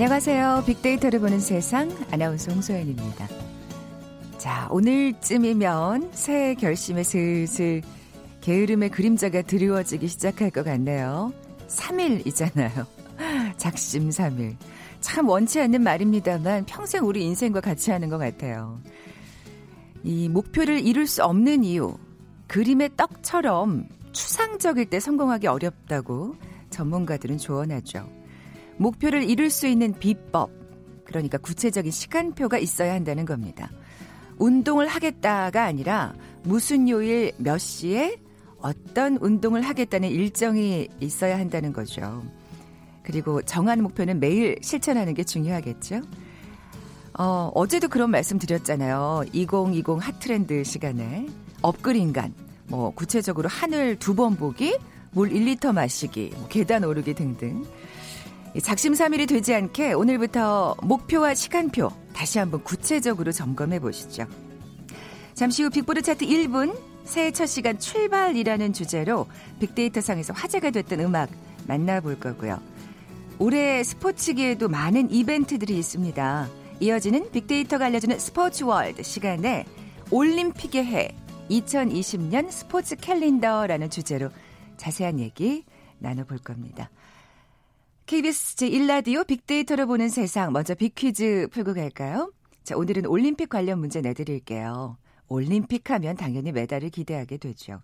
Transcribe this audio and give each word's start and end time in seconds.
안녕하세요. 0.00 0.62
빅데이터를 0.64 1.18
보는 1.18 1.40
세상 1.40 1.90
아나운서 2.12 2.52
홍소연입니다. 2.52 3.26
자, 4.38 4.68
오늘쯤이면 4.70 6.10
새해 6.12 6.54
결심에 6.54 7.02
슬슬 7.02 7.82
게으름의 8.40 8.90
그림자가 8.90 9.42
드리워지기 9.42 10.06
시작할 10.06 10.52
것 10.52 10.62
같네요. 10.62 11.32
3일이잖아요. 11.66 12.86
작심 13.58 14.10
3일. 14.10 14.54
참 15.00 15.28
원치 15.28 15.60
않는 15.62 15.82
말입니다만 15.82 16.66
평생 16.66 17.04
우리 17.04 17.24
인생과 17.24 17.60
같이 17.60 17.90
하는 17.90 18.08
것 18.08 18.18
같아요. 18.18 18.80
이 20.04 20.28
목표를 20.28 20.78
이룰 20.78 21.08
수 21.08 21.24
없는 21.24 21.64
이유, 21.64 21.98
그림의 22.46 22.90
떡처럼 22.96 23.88
추상적일 24.12 24.90
때 24.90 25.00
성공하기 25.00 25.48
어렵다고 25.48 26.36
전문가들은 26.70 27.38
조언하죠. 27.38 28.17
목표를 28.78 29.28
이룰 29.28 29.50
수 29.50 29.66
있는 29.66 29.92
비법, 29.92 30.50
그러니까 31.04 31.38
구체적인 31.38 31.90
시간표가 31.90 32.58
있어야 32.58 32.94
한다는 32.94 33.24
겁니다. 33.24 33.70
운동을 34.38 34.86
하겠다가 34.86 35.64
아니라 35.64 36.14
무슨 36.44 36.88
요일 36.88 37.32
몇 37.38 37.58
시에 37.58 38.16
어떤 38.60 39.16
운동을 39.16 39.62
하겠다는 39.62 40.08
일정이 40.08 40.88
있어야 41.00 41.38
한다는 41.38 41.72
거죠. 41.72 42.24
그리고 43.02 43.42
정한 43.42 43.82
목표는 43.82 44.20
매일 44.20 44.58
실천하는 44.62 45.14
게 45.14 45.24
중요하겠죠. 45.24 46.02
어, 47.18 47.50
어제도 47.54 47.88
그런 47.88 48.10
말씀 48.10 48.38
드렸잖아요. 48.38 49.24
2020 49.32 49.98
핫트렌드 50.00 50.62
시간에. 50.62 51.26
업글 51.62 51.96
인간. 51.96 52.32
뭐, 52.68 52.90
구체적으로 52.90 53.48
하늘 53.48 53.96
두 53.96 54.14
번 54.14 54.36
보기, 54.36 54.78
물 55.12 55.30
1리터 55.30 55.72
마시기, 55.72 56.30
뭐 56.36 56.46
계단 56.48 56.84
오르기 56.84 57.14
등등. 57.14 57.64
작심삼일이 58.56 59.26
되지 59.26 59.54
않게 59.54 59.92
오늘부터 59.92 60.76
목표와 60.82 61.34
시간표 61.34 61.90
다시 62.14 62.38
한번 62.38 62.62
구체적으로 62.64 63.30
점검해 63.30 63.78
보시죠. 63.78 64.26
잠시 65.34 65.62
후 65.62 65.70
빅보드 65.70 66.02
차트 66.02 66.26
1분 66.26 66.76
새해 67.04 67.30
첫 67.30 67.46
시간 67.46 67.78
출발이라는 67.78 68.72
주제로 68.72 69.26
빅데이터 69.60 70.00
상에서 70.00 70.32
화제가 70.32 70.70
됐던 70.70 71.00
음악 71.00 71.30
만나볼 71.66 72.18
거고요. 72.18 72.60
올해 73.38 73.84
스포츠계에도 73.84 74.68
많은 74.68 75.10
이벤트들이 75.10 75.78
있습니다. 75.78 76.48
이어지는 76.80 77.30
빅데이터가 77.30 77.86
알려주는 77.86 78.18
스포츠 78.18 78.64
월드 78.64 79.02
시간에 79.02 79.64
올림픽의 80.10 80.84
해 80.86 81.16
2020년 81.50 82.50
스포츠 82.50 82.96
캘린더라는 82.96 83.90
주제로 83.90 84.30
자세한 84.76 85.20
얘기 85.20 85.64
나눠볼 85.98 86.38
겁니다. 86.38 86.90
KBS 88.08 88.56
제1라디오 88.56 89.26
빅데이터를 89.26 89.84
보는 89.84 90.08
세상 90.08 90.54
먼저 90.54 90.74
빅퀴즈 90.74 91.48
풀고 91.52 91.74
갈까요? 91.74 92.32
자, 92.64 92.74
오늘은 92.74 93.04
올림픽 93.04 93.50
관련 93.50 93.80
문제 93.80 94.00
내드릴게요. 94.00 94.96
올림픽 95.28 95.90
하면 95.90 96.16
당연히 96.16 96.50
메달을 96.50 96.88
기대하게 96.88 97.36
되죠. 97.36 97.82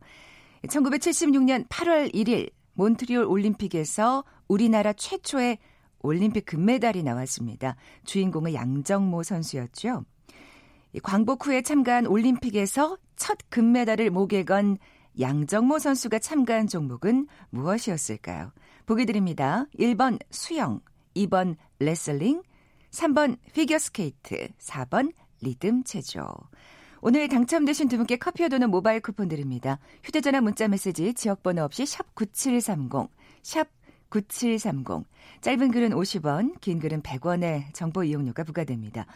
1976년 0.66 1.68
8월 1.68 2.14
1일 2.14 2.50
몬트리올 2.72 3.26
올림픽에서 3.26 4.24
우리나라 4.48 4.94
최초의 4.94 5.58
올림픽 6.00 6.46
금메달이 6.46 7.02
나왔습니다. 7.02 7.76
주인공은 8.06 8.54
양정모 8.54 9.24
선수였죠. 9.24 10.06
광복 11.02 11.46
후에 11.46 11.60
참가한 11.60 12.06
올림픽에서 12.06 12.96
첫 13.16 13.36
금메달을 13.50 14.08
목에 14.08 14.44
건 14.44 14.78
양정모 15.20 15.80
선수가 15.80 16.18
참가한 16.20 16.66
종목은 16.66 17.26
무엇이었을까요? 17.50 18.52
보기 18.86 19.06
드립니다. 19.06 19.66
1번 19.78 20.18
수영, 20.30 20.80
2번 21.16 21.56
레슬링, 21.78 22.42
3번 22.90 23.38
피겨스케이트, 23.52 24.48
4번 24.58 25.12
리듬 25.40 25.84
체조. 25.84 26.26
오늘 27.00 27.28
당첨되신 27.28 27.88
두 27.88 27.98
분께 27.98 28.16
커피와 28.16 28.48
도는 28.48 28.70
모바일 28.70 29.00
쿠폰 29.00 29.28
드립니다. 29.28 29.78
휴대전화 30.04 30.40
문자 30.40 30.68
메시지 30.68 31.12
지역번호 31.12 31.62
없이 31.62 31.84
샵 31.84 32.14
9730, 32.14 33.10
샵 33.42 33.68
9730. 34.08 35.04
짧은 35.40 35.70
글은 35.70 35.90
50원, 35.90 36.60
긴 36.60 36.78
글은 36.78 37.02
100원의 37.02 37.74
정보 37.74 38.04
이용료가 38.04 38.44
부과됩니다. 38.44 39.06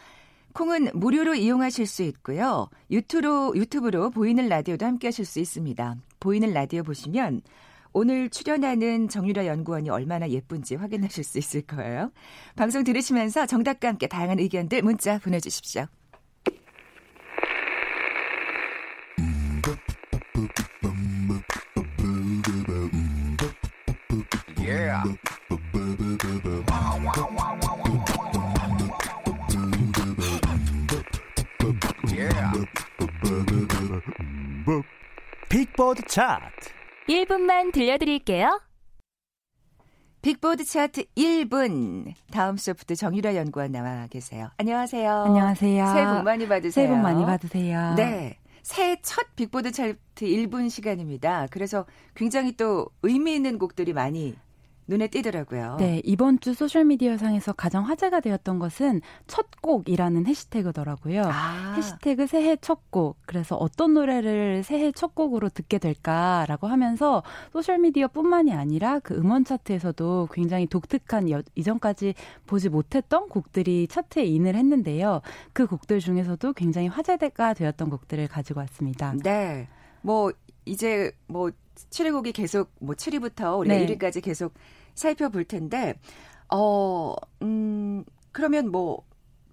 콩은 0.53 0.89
무료로 0.93 1.35
이용하실 1.35 1.87
수 1.87 2.03
있고요. 2.03 2.69
유튜브로, 2.91 3.55
유튜브로 3.55 4.09
보이는 4.09 4.47
라디오도 4.47 4.85
함께 4.85 5.07
하실 5.07 5.25
수 5.25 5.39
있습니다. 5.39 5.95
보이는 6.19 6.53
라디오 6.53 6.83
보시면 6.83 7.41
오늘 7.93 8.29
출연하는 8.29 9.09
정유라 9.09 9.45
연구원이 9.45 9.89
얼마나 9.89 10.29
예쁜지 10.29 10.75
확인하실 10.75 11.23
수 11.23 11.37
있을 11.37 11.61
거예요. 11.63 12.11
방송 12.55 12.83
들으시면서 12.83 13.45
정답과 13.45 13.87
함께 13.87 14.07
다양한 14.07 14.39
의견들 14.39 14.81
문자 14.83 15.17
보내주십시오. 15.19 15.87
빅보드 35.49 36.03
차트 36.03 36.78
1분만 37.09 37.73
들려드릴게요. 37.73 38.61
빅보드 40.21 40.63
차트 40.63 41.05
1분. 41.17 42.13
다음 42.31 42.55
소프트 42.55 42.95
정유라 42.95 43.35
연구원 43.35 43.71
나와 43.71 44.05
계세요. 44.07 44.51
안녕하세요. 44.57 45.11
안녕하세요. 45.11 45.85
새해 45.87 46.05
복 46.05 46.23
많이 46.23 46.47
받으세요. 46.47 46.71
새해 46.71 46.87
복 46.87 46.97
많이 47.01 47.25
받으세요. 47.25 47.95
네. 47.95 48.37
새해 48.61 48.97
첫 49.01 49.25
빅보드 49.35 49.71
차트 49.71 49.97
1분 50.21 50.69
시간입니다. 50.69 51.47
그래서 51.49 51.87
굉장히 52.13 52.51
또 52.51 52.89
의미 53.01 53.33
있는 53.33 53.57
곡들이 53.57 53.91
많이 53.91 54.35
눈에 54.89 55.07
띄더라고요. 55.07 55.77
네, 55.77 56.01
이번 56.03 56.39
주 56.39 56.55
소셜미디어 56.55 57.17
상에서 57.17 57.53
가장 57.53 57.85
화제가 57.85 58.21
되었던 58.21 58.57
것은 58.57 59.01
첫 59.27 59.45
곡이라는 59.61 60.25
해시태그더라고요. 60.25 61.21
아. 61.25 61.75
해시태그 61.77 62.25
새해 62.25 62.57
첫 62.59 62.89
곡. 62.89 63.17
그래서 63.27 63.55
어떤 63.55 63.93
노래를 63.93 64.63
새해 64.63 64.91
첫 64.91 65.13
곡으로 65.13 65.49
듣게 65.49 65.77
될까라고 65.77 66.65
하면서 66.65 67.21
소셜미디어뿐만이 67.53 68.51
아니라 68.51 68.97
그 68.99 69.15
음원 69.15 69.45
차트에서도 69.45 70.29
굉장히 70.33 70.65
독특한 70.65 71.29
여, 71.29 71.43
이전까지 71.53 72.15
보지 72.47 72.69
못했던 72.69 73.29
곡들이 73.29 73.87
차트에 73.87 74.25
인을 74.25 74.55
했는데요. 74.55 75.21
그 75.53 75.67
곡들 75.67 75.99
중에서도 75.99 76.53
굉장히 76.53 76.87
화제가 76.87 77.53
되었던 77.53 77.91
곡들을 77.91 78.27
가지고 78.27 78.61
왔습니다. 78.61 79.13
네. 79.23 79.67
뭐 80.01 80.31
이제 80.69 81.11
뭐 81.27 81.51
7위 81.89 82.11
곡이 82.11 82.31
계속 82.31 82.71
뭐 82.79 82.95
7위부터 82.95 83.59
우리가 83.59 83.75
네. 83.75 83.85
1위까지 83.87 84.23
계속 84.23 84.53
살펴볼 84.93 85.45
텐데, 85.45 85.95
어, 86.53 87.15
음, 87.41 88.03
그러면 88.31 88.69
뭐, 88.69 89.03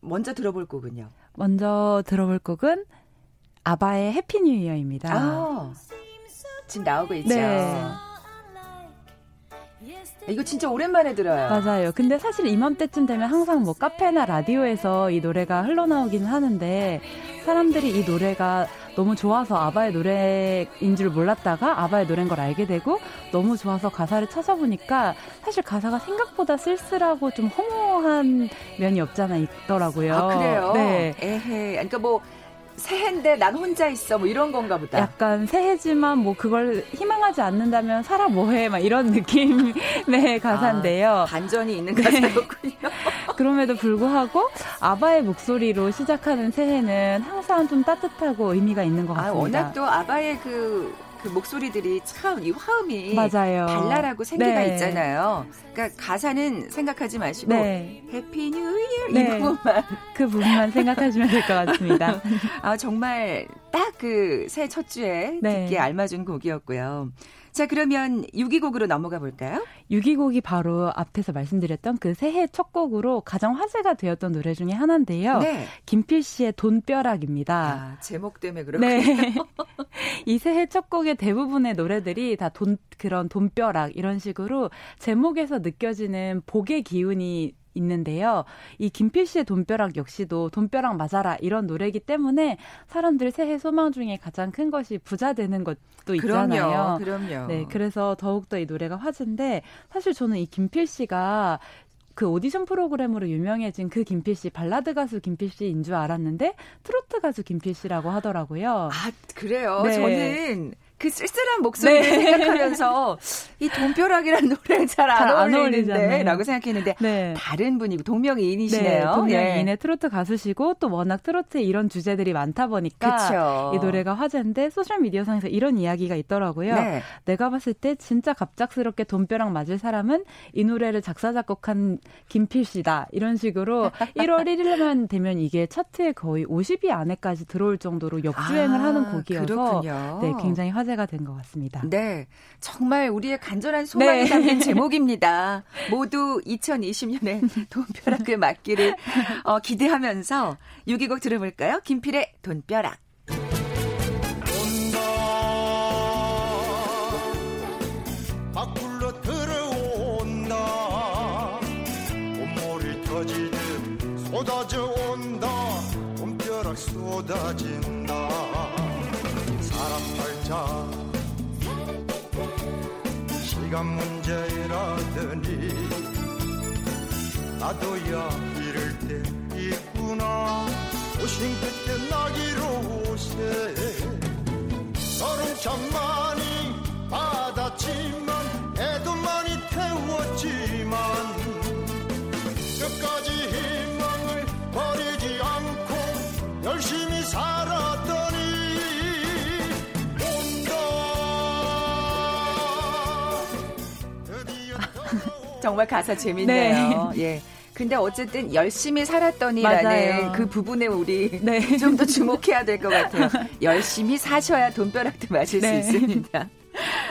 먼저 0.00 0.34
들어볼 0.34 0.66
곡은요? 0.66 1.08
먼저 1.34 2.02
들어볼 2.06 2.38
곡은 2.40 2.84
아바의 3.64 4.12
Happy 4.12 4.40
New 4.40 4.52
Year입니다. 4.52 5.12
아, 5.12 5.72
지금 6.66 6.84
나오고 6.84 7.14
있죠. 7.14 7.34
네. 7.34 7.88
이거 10.28 10.42
진짜 10.42 10.68
오랜만에 10.68 11.14
들어요. 11.14 11.48
맞아요. 11.48 11.92
근데 11.94 12.18
사실 12.18 12.46
이맘때쯤 12.46 13.06
되면 13.06 13.30
항상 13.30 13.62
뭐 13.62 13.74
카페나 13.74 14.26
라디오에서 14.26 15.10
이 15.10 15.20
노래가 15.20 15.62
흘러나오기는 15.62 16.26
하는데 16.26 17.00
사람들이 17.44 17.90
이 17.90 18.04
노래가 18.04 18.66
너무 18.96 19.14
좋아서 19.14 19.56
아바의 19.56 19.92
노래인 19.92 20.96
줄 20.96 21.10
몰랐다가 21.10 21.82
아바의 21.82 22.06
노래인 22.06 22.28
걸 22.28 22.40
알게 22.40 22.66
되고 22.66 22.98
너무 23.30 23.56
좋아서 23.56 23.88
가사를 23.88 24.28
찾아보니까 24.28 25.14
사실 25.42 25.62
가사가 25.62 25.98
생각보다 26.00 26.56
쓸쓸하고 26.56 27.30
좀 27.30 27.46
허무한 27.46 28.48
면이 28.80 29.00
없잖아 29.00 29.36
있더라고요. 29.36 30.14
아, 30.14 30.26
그래요? 30.28 30.72
네. 30.74 31.14
에헤. 31.20 31.72
그러니까 31.72 31.98
뭐 31.98 32.20
새해인데 32.76 33.36
난 33.36 33.54
혼자 33.56 33.88
있어 33.88 34.18
뭐 34.18 34.26
이런 34.26 34.52
건가 34.52 34.76
보다. 34.76 34.98
약간 34.98 35.46
새해지만 35.46 36.18
뭐 36.18 36.34
그걸 36.36 36.84
희망하지 36.92 37.40
않는다면 37.40 38.02
살아 38.02 38.28
뭐해 38.28 38.68
막 38.68 38.78
이런 38.78 39.06
느낌의 39.06 40.40
가사인데요. 40.42 41.10
아, 41.10 41.24
반전이 41.24 41.76
있는 41.78 41.94
가사였군요. 41.94 42.74
네. 42.82 42.88
그럼에도 43.36 43.74
불구하고 43.76 44.48
아바의 44.80 45.22
목소리로 45.22 45.90
시작하는 45.90 46.50
새해는 46.50 47.22
항상 47.22 47.68
좀 47.68 47.82
따뜻하고 47.84 48.54
의미가 48.54 48.82
있는 48.82 49.06
것 49.06 49.14
같습니다. 49.14 49.30
아, 49.30 49.40
워낙 49.62 49.72
또 49.74 49.84
아바의 49.84 50.38
그, 50.40 50.94
그 51.26 51.32
목소리들이 51.32 52.00
참 52.04 52.36
이 52.36 52.50
화음이 52.52 53.14
맞아요. 53.14 53.66
발랄하고 53.66 54.22
생기가 54.22 54.60
네. 54.60 54.74
있잖아요. 54.74 55.46
그러니까 55.72 55.96
가사는 56.00 56.68
생각하지 56.70 57.18
마시고 57.18 57.52
네. 57.54 58.02
Happy 58.12 58.50
New 58.50 58.58
Year 58.60 59.08
이 59.08 59.24
부분만 59.38 59.82
그 60.14 60.26
부분만 60.28 60.70
생각하시면 60.70 61.28
될 61.28 61.40
것 61.46 61.66
같습니다. 61.66 62.20
아 62.62 62.76
정말 62.76 63.48
딱 63.72 63.86
그 63.98 64.44
새해 64.50 64.68
첫 64.68 64.86
주에 64.90 65.38
네. 65.40 65.62
듣기에 65.62 65.78
알맞은 65.78 66.26
곡이었고요. 66.26 67.12
자, 67.56 67.64
그러면 67.64 68.26
6위곡으로 68.34 68.86
넘어가 68.86 69.18
볼까요? 69.18 69.64
6위곡이 69.90 70.42
바로 70.42 70.92
앞에서 70.94 71.32
말씀드렸던 71.32 71.96
그 71.96 72.12
새해 72.12 72.46
첫 72.46 72.70
곡으로 72.70 73.22
가장 73.22 73.56
화제가 73.56 73.94
되었던 73.94 74.32
노래 74.32 74.52
중에 74.52 74.72
하나인데요. 74.72 75.38
네. 75.38 75.64
김필 75.86 76.22
씨의 76.22 76.52
돈벼락입니다. 76.58 77.54
아, 77.56 78.00
제목 78.00 78.40
때문에 78.40 78.62
그렇군요. 78.62 78.86
네. 78.86 79.34
이 80.26 80.36
새해 80.36 80.66
첫 80.66 80.90
곡의 80.90 81.14
대부분의 81.14 81.72
노래들이 81.72 82.36
다 82.36 82.50
돈, 82.50 82.76
그런 82.98 83.30
돈벼락 83.30 83.96
이런 83.96 84.18
식으로 84.18 84.68
제목에서 84.98 85.60
느껴지는 85.60 86.42
복의 86.44 86.82
기운이 86.82 87.54
있는데요. 87.76 88.44
이 88.78 88.90
김필 88.90 89.26
씨의 89.26 89.44
돈벼락 89.44 89.96
역시도 89.96 90.50
돈벼락 90.50 90.96
맞아라 90.96 91.36
이런 91.40 91.66
노래이기 91.66 92.00
때문에 92.00 92.58
사람들 92.86 93.30
새해 93.30 93.58
소망 93.58 93.92
중에 93.92 94.18
가장 94.20 94.50
큰 94.50 94.70
것이 94.70 94.98
부자 94.98 95.32
되는 95.32 95.64
것도 95.64 96.14
있잖아요. 96.14 96.98
그럼요. 96.98 97.26
그럼요. 97.26 97.46
네, 97.46 97.66
그래서 97.68 98.16
더욱더 98.18 98.58
이 98.58 98.66
노래가 98.66 98.96
화제인데 98.96 99.62
사실 99.90 100.14
저는 100.14 100.38
이 100.38 100.46
김필 100.46 100.86
씨가 100.86 101.60
그 102.14 102.26
오디션 102.26 102.64
프로그램으로 102.64 103.28
유명해진 103.28 103.90
그 103.90 104.02
김필 104.02 104.34
씨 104.36 104.48
발라드 104.48 104.94
가수 104.94 105.20
김필 105.20 105.50
씨인 105.50 105.82
줄 105.82 105.94
알았는데 105.94 106.54
트로트 106.82 107.20
가수 107.20 107.42
김필 107.42 107.74
씨라고 107.74 108.08
하더라고요. 108.08 108.88
아 108.90 109.10
그래요? 109.34 109.82
네. 109.84 109.92
저는 109.92 110.74
그 110.98 111.10
쓸쓸한 111.10 111.60
목소리를 111.62 112.02
네. 112.02 112.24
생각하면서 112.24 113.18
이 113.60 113.68
돈벼락이라는 113.68 114.48
노래는 114.48 114.86
잘안 114.86 115.54
어울리는데 115.54 116.22
라고 116.22 116.42
생각했는데 116.42 116.94
네. 117.00 117.34
다른 117.36 117.76
분이고 117.78 118.02
동명이인이시네요. 118.02 119.04
네, 119.04 119.14
동명이인의 119.14 119.64
네. 119.64 119.76
트로트 119.76 120.08
가수시고 120.08 120.74
또 120.80 120.90
워낙 120.90 121.22
트로트에 121.22 121.62
이런 121.62 121.90
주제들이 121.90 122.32
많다 122.32 122.68
보니까 122.68 123.16
그쵸. 123.16 123.72
이 123.74 123.84
노래가 123.84 124.14
화제인데 124.14 124.70
소셜미디어상에서 124.70 125.48
이런 125.48 125.76
이야기가 125.76 126.16
있더라고요. 126.16 126.74
네. 126.74 127.02
내가 127.26 127.50
봤을 127.50 127.74
때 127.74 127.94
진짜 127.94 128.32
갑작스럽게 128.32 129.04
돈벼락 129.04 129.52
맞을 129.52 129.78
사람은 129.78 130.24
이 130.54 130.64
노래를 130.64 131.02
작사 131.02 131.32
작곡한 131.32 131.98
김필 132.28 132.64
씨다. 132.64 133.08
이런 133.12 133.36
식으로 133.36 133.90
1월 134.16 134.44
1일만 134.46 135.08
되면 135.10 135.38
이게 135.38 135.66
차트에 135.66 136.12
거의 136.12 136.46
50위 136.46 136.90
안에까지 136.90 137.46
들어올 137.46 137.76
정도로 137.76 138.24
역주행을 138.24 138.80
아, 138.80 138.84
하는 138.84 139.10
곡이어서 139.12 139.46
그렇군요. 139.46 140.18
네, 140.22 140.32
굉장히 140.40 140.70
화제 140.70 140.85
화제가 140.86 141.06
된 141.06 141.24
것 141.26 141.34
같습니다. 141.38 141.82
네. 141.84 142.26
정말 142.60 143.08
우리의 143.08 143.40
간절한 143.40 143.86
소망이 143.86 144.22
네. 144.24 144.28
담긴 144.28 144.60
제목입니다. 144.62 145.64
모두 145.90 146.40
2020년에 146.46 147.68
돈벼락을 147.68 148.36
맞기를 148.36 148.94
어, 149.44 149.58
기대하면서 149.58 150.56
6위곡 150.86 151.20
들어볼까요? 151.20 151.80
김필의 151.84 152.34
돈벼락. 152.42 152.98
쏟아져 164.30 164.84
온다 164.84 165.48
돈벼락 166.16 166.76
쏟아진다 166.76 168.14
팔자. 170.26 170.90
시간 173.44 173.86
문제라더니 173.86 175.48
나도야 177.60 178.30
이럴 178.60 178.98
때 179.00 179.22
있구나. 179.56 180.66
오신 181.22 181.54
그때 181.60 182.08
나기로 182.10 182.60
오세. 183.12 183.34
너는 185.20 185.56
참 185.62 185.78
많이 185.92 186.42
받았지만 187.08 188.45
정말 205.66 205.84
가사 205.88 206.14
재밌네요. 206.16 207.10
네. 207.16 207.18
예. 207.22 207.42
근데 207.74 207.96
어쨌든 207.96 208.54
열심히 208.54 209.04
살았더니라는 209.04 210.30
그 210.32 210.46
부분에 210.46 210.86
우리 210.86 211.40
네. 211.42 211.58
좀더 211.76 212.04
주목해야 212.04 212.64
될 212.64 212.78
것 212.78 212.88
같아요. 212.88 213.28
열심히 213.60 214.16
사셔야 214.16 214.70
돈벼락도 214.70 215.26
맞을 215.28 215.60
네. 215.60 215.82
수 215.82 215.96
있습니다. 215.96 216.48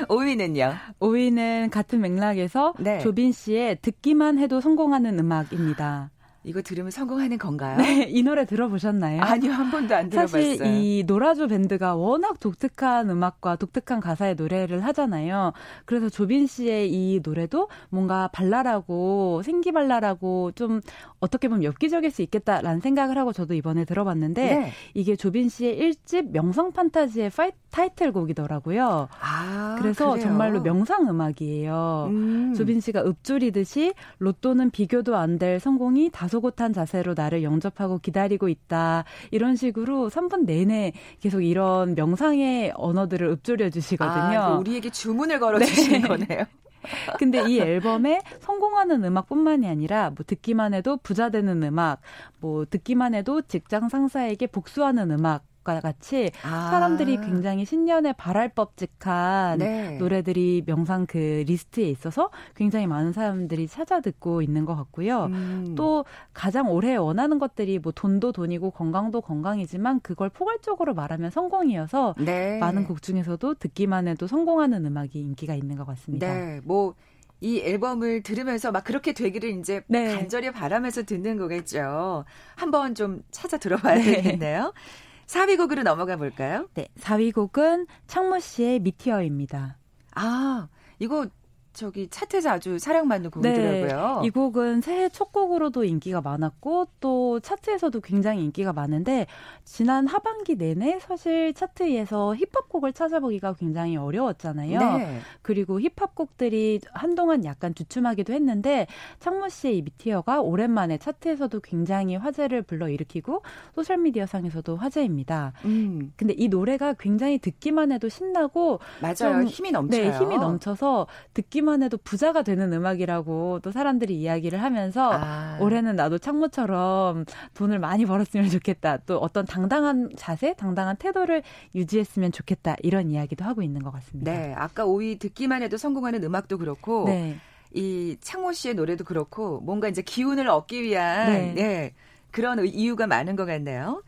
5위는요? 0.08 0.74
5위는 1.02 1.70
같은 1.70 2.00
맥락에서 2.00 2.74
네. 2.80 3.00
조빈 3.00 3.34
씨의 3.34 3.80
듣기만 3.82 4.40
해도 4.40 4.62
성공하는 4.62 5.20
음악입니다. 5.20 6.12
이거 6.46 6.62
들으면 6.62 6.92
성공하는 6.92 7.38
건가요? 7.38 7.78
네, 7.78 8.06
이 8.08 8.22
노래 8.22 8.46
들어보셨나요? 8.46 9.22
아니요, 9.22 9.52
한 9.52 9.72
번도 9.72 9.96
안 9.96 10.10
들어봤어요. 10.10 10.58
사실 10.58 10.66
이 10.66 11.04
노라조 11.06 11.48
밴드가 11.48 11.96
워낙 11.96 12.40
독특한 12.40 13.10
음악과 13.10 13.56
독특한 13.56 14.00
가사의 14.00 14.36
노래를 14.36 14.84
하잖아요. 14.86 15.54
그래서 15.86 16.10
조빈 16.10 16.46
씨의 16.46 16.92
이 16.92 17.20
노래도 17.24 17.68
뭔가 17.90 18.28
발랄하고 18.28 19.42
생기발랄하고 19.44 20.52
좀 20.54 20.82
어떻게 21.20 21.48
보면 21.48 21.64
엽기적일 21.64 22.12
수 22.12 22.22
있겠다라는 22.22 22.80
생각을 22.80 23.18
하고 23.18 23.34
저도 23.34 23.56
이번에 23.56 23.84
들어봤는데 23.86 24.56
네. 24.56 24.72
이게 24.94 25.16
조빈 25.16 25.50
씨의 25.50 25.80
1집 25.80 26.32
명성 26.32 26.72
판타지의 26.74 27.32
파이, 27.32 27.52
타이틀곡이더라고요. 27.76 29.10
아, 29.22 29.76
그래서 29.80 30.12
그래요? 30.12 30.24
정말로 30.26 30.62
명상 30.62 31.08
음악이에요. 31.10 32.08
음. 32.10 32.54
조빈 32.56 32.80
씨가 32.80 33.04
읊조리듯이 33.04 33.94
로또는 34.20 34.70
비교도 34.72 35.16
안 35.16 35.36
될 35.36 35.60
성공이 35.60 36.12
다소곳한 36.12 36.72
자세로 36.72 37.14
나를 37.14 37.44
영접하고 37.44 37.98
기다리고 37.98 38.48
있다. 38.48 39.04
이런 39.32 39.58
식으로 39.58 40.10
3분 40.10 40.46
내내 40.46 40.94
계속 41.20 41.42
이런 41.42 41.94
명상의 41.94 42.72
언어들을 42.76 43.28
읊조려 43.32 43.70
주시거든요. 43.70 44.40
아, 44.40 44.58
우리에게 44.60 44.90
주문을 44.92 45.42
걸어 45.42 45.60
주시는 45.60 46.02
네. 46.04 46.08
거네요. 46.08 46.46
근데 47.20 47.44
이 47.50 47.60
앨범에 47.60 48.22
성공하는 48.40 49.04
음악뿐만이 49.04 49.68
아니라 49.68 50.12
뭐 50.12 50.24
듣기만 50.26 50.74
해도 50.74 50.96
부자 51.04 51.30
되는 51.30 51.62
음악, 51.64 52.00
뭐 52.40 52.64
듣기만 52.64 53.14
해도 53.14 53.42
직장 53.42 53.90
상사에게 53.90 54.48
복수하는 54.48 55.12
음악 55.12 55.44
것과 55.66 55.82
같이 55.82 56.32
아. 56.44 56.70
사람들이 56.70 57.18
굉장히 57.18 57.66
신년에 57.66 58.14
바랄 58.14 58.50
법직한 58.50 59.58
네. 59.58 59.98
노래들이 59.98 60.64
명상 60.66 61.08
그 61.08 61.44
리스트에 61.48 61.90
있어서 61.90 62.30
굉장히 62.56 62.88
많은 62.88 63.12
사람들이 63.12 63.68
찾아 63.68 64.00
듣고 64.00 64.42
있는 64.42 64.64
것 64.64 64.76
같고요. 64.76 65.26
음. 65.26 65.74
또 65.76 66.06
가장 66.34 66.72
오래 66.72 66.96
원하는 66.96 67.40
것들이 67.40 67.80
뭐 67.80 67.92
돈도 67.92 68.32
돈이고 68.32 68.72
건강도 68.72 69.20
건강이지만 69.20 70.00
그걸 70.02 70.30
포괄적으로 70.30 70.94
말하면 70.94 71.32
성공이어서 71.32 72.16
네. 72.20 72.60
많은 72.60 72.86
곡 72.86 73.02
중에서도 73.02 73.56
듣기만 73.56 74.08
해도 74.08 74.28
성공하는 74.28 74.86
음악이 74.86 75.20
인기가 75.20 75.56
있는 75.56 75.76
것 75.76 75.86
같습니다. 75.86 76.32
네. 76.34 76.62
뭐 76.64 76.94
이 77.42 77.60
앨범을 77.62 78.24
들으면서 78.24 78.72
막 78.72 78.84
그렇게 78.84 79.14
되기를 79.14 79.60
이제 79.60 79.84
네. 79.88 80.16
간절히 80.16 80.52
바라면서 80.52 81.04
듣는 81.04 81.38
거겠죠. 81.38 82.26
한번 82.56 82.96
좀 82.96 83.24
찾아 83.32 83.58
들어봐야 83.58 83.96
네. 83.96 84.04
되겠네요. 84.04 84.74
4위 85.28 85.58
곡으로 85.58 85.84
넘어가 85.84 86.16
볼까요? 86.18 86.68
네, 86.74 86.88
4위 87.00 87.34
곡은 87.34 87.88
창모 88.08 88.40
씨의 88.40 88.80
미티어입니다. 88.80 89.78
아, 90.16 90.68
이거 91.00 91.28
저기 91.76 92.08
차트에서 92.08 92.52
아주 92.52 92.80
사랑받는 92.80 93.30
곡이더라고요. 93.32 94.22
네, 94.22 94.28
이 94.28 94.30
곡은 94.30 94.82
새해 94.82 95.10
첫 95.10 95.32
곡으로도 95.32 95.84
인기가 95.84 96.22
많았고 96.22 96.88
또 97.02 97.40
차트에서도 97.42 98.00
굉장히 98.02 98.44
인기가 98.44 98.72
많은데 98.72 99.28
지난 99.66 100.08
하반기 100.08 100.56
내내 100.56 101.00
사실 101.00 101.54
차트에서 101.54 102.36
힙합 102.36 102.70
곡을 102.70 102.94
찾아보기가 102.94 103.54
굉장히 103.54 103.98
어려웠잖아요. 103.98 104.80
네. 104.80 105.20
그리고 105.42 105.80
힙합 105.82 106.16
곡들이 106.16 106.80
한동안 106.94 107.44
약간 107.44 107.76
주춤하기도 107.76 108.32
했는데 108.34 108.88
창모 109.20 109.50
씨의 109.50 109.78
이 109.78 109.82
미티어가 109.82 110.42
오랜만에 110.42 110.98
차트에서도 110.98 111.60
굉장히 111.60 112.16
화제를 112.16 112.62
불러일으키고 112.62 113.42
소셜 113.76 113.98
미디어 113.98 114.26
상에서도 114.26 114.78
화제입니다. 114.78 115.52
음. 115.66 116.14
근데 116.16 116.34
이 116.38 116.48
노래가 116.48 116.94
굉장히 116.94 117.38
듣기만 117.38 117.92
해도 117.92 118.08
신나고 118.08 118.80
맞아요. 119.02 119.44
힘이 119.44 119.72
넘쳐요. 119.72 120.12
네, 120.12 120.18
힘이 120.18 120.38
넘쳐서 120.38 121.08
듣기 121.34 121.65
듣기만 121.66 121.84
해도 121.84 121.98
부자가 121.98 122.44
되는 122.44 122.72
음악이라고 122.72 123.60
또 123.62 123.72
사람들이 123.72 124.16
이야기를 124.16 124.62
하면서 124.62 125.12
아. 125.14 125.58
올해는 125.60 125.96
나도 125.96 126.20
창모처럼 126.20 127.26
돈을 127.56 127.80
많이 127.80 128.06
벌었으면 128.06 128.50
좋겠다. 128.50 128.98
또 129.06 129.18
어떤 129.18 129.46
당당한 129.46 130.10
자세, 130.16 130.54
당당한 130.54 130.96
태도를 130.96 131.42
유지했으면 131.74 132.32
좋겠다. 132.32 132.76
이런 132.84 133.10
이야기도 133.10 133.44
하고 133.44 133.62
있는 133.64 133.84
것 133.84 133.92
같습니다. 133.92 134.32
네. 134.32 134.54
아까 134.56 134.86
오이 134.86 135.18
듣기만 135.18 135.64
해도 135.64 135.78
성공하는 135.78 136.24
음악도 136.24 136.58
그렇고 136.58 137.06
네. 137.08 137.38
이 137.74 138.16
창모 138.22 138.54
씨의 138.54 138.76
노래도 138.76 139.04
그렇고 139.04 139.60
뭔가 139.62 139.90
이제 139.90 140.02
기운을 140.02 140.48
얻기 140.48 140.84
위한 140.84 141.28
네. 141.34 141.54
네. 141.56 141.94
그런 142.32 142.64
이유가 142.66 143.08
많은 143.08 143.36
것 143.36 143.46
같네요. 143.46 144.04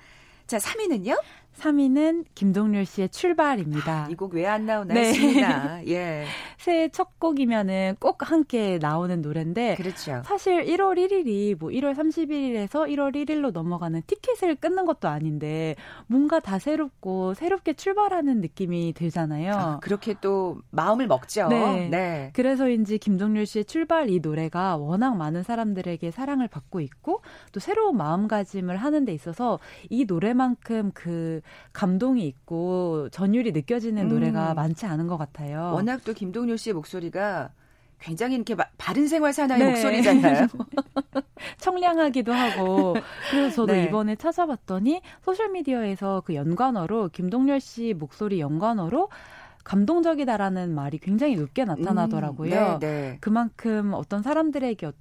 자, 0.46 0.58
3위는요? 0.58 1.20
3위는 1.60 2.26
김동률 2.36 2.86
씨의 2.86 3.10
출발입니다. 3.10 4.06
아, 4.06 4.08
이곡 4.12 4.36
왜 4.36 4.46
안 4.46 4.68
나오나 4.68 4.94
네. 4.94 5.12
싶습니다. 5.12 5.82
예. 5.90 6.26
새해 6.58 6.90
첫 6.90 7.20
곡이면은 7.20 7.96
꼭 8.00 8.30
함께 8.30 8.80
나오는 8.82 9.22
노래인데 9.22 9.76
그렇죠. 9.76 10.22
사실 10.26 10.66
1월 10.66 10.98
1일이 10.98 11.58
뭐 11.58 11.70
1월 11.70 11.96
31일에서 11.96 12.90
1월 12.90 13.16
1일로 13.16 13.52
넘어가는 13.52 14.02
티켓을 14.08 14.56
끊는 14.56 14.86
것도 14.86 15.08
아닌데 15.08 15.76
뭔가 16.08 16.40
다 16.40 16.58
새롭고 16.58 17.36
새롭게 17.36 17.74
출발하는 17.74 18.42
느낌이 18.42 18.94
들잖아요. 18.94 19.54
아, 19.54 19.80
그렇게 19.82 20.16
또 20.20 20.58
마음을 20.72 21.08
먹죠. 21.08 21.48
네. 21.48 21.90
네. 21.90 22.32
그래서인지 22.34 22.98
김동률 22.98 23.46
씨의 23.46 23.66
출발 23.66 24.10
이 24.10 24.20
노래가 24.20 24.78
워낙 24.78 25.16
많은 25.16 25.44
사람들에게 25.44 26.10
사랑을 26.12 26.48
받고 26.48 26.82
있고 26.82 27.22
또 27.52 27.60
새로운 27.60 27.98
마음가짐을 27.98 28.78
하는 28.78 29.06
데 29.06 29.14
있어서 29.14 29.60
이 29.90 30.06
노래만큼 30.06 30.92
그 30.94 31.42
감동이 31.72 32.26
있고 32.26 33.10
전율이 33.12 33.52
느껴지는 33.52 34.04
음. 34.04 34.10
노래가 34.10 34.56
많지 34.56 34.88
않은 34.88 35.08
것 35.08 35.18
같아요. 35.18 35.72
워낙 35.74 36.02
또 36.04 36.14
김동 36.14 36.47
률 36.48 36.58
씨의 36.58 36.74
목소리가 36.74 37.52
굉장히 38.00 38.36
이렇게 38.36 38.56
바른 38.78 39.08
생활 39.08 39.34
사나이 39.34 39.60
네. 39.60 39.70
목소리잖아요. 39.70 40.48
청량하기도 41.58 42.32
하고 42.32 42.96
그래서 43.32 43.56
저도 43.56 43.74
네. 43.74 43.86
이번에 43.86 44.16
찾아봤더니 44.16 45.02
소셜 45.24 45.50
미디어에서 45.50 46.24
그 46.26 46.36
연관어로 46.36 47.10
김동률 47.10 47.60
씨 47.60 47.94
목소리 47.94 48.40
연관어로 48.40 49.10
감동적이다라는 49.64 50.74
말이 50.74 50.98
굉장히 50.98 51.36
높게 51.36 51.66
나타나더라고요. 51.66 52.76
음, 52.76 52.80
네, 52.80 52.88
네. 52.88 53.18
그만큼 53.20 53.94
어떤 53.94 54.22
사람들에게 54.22 54.92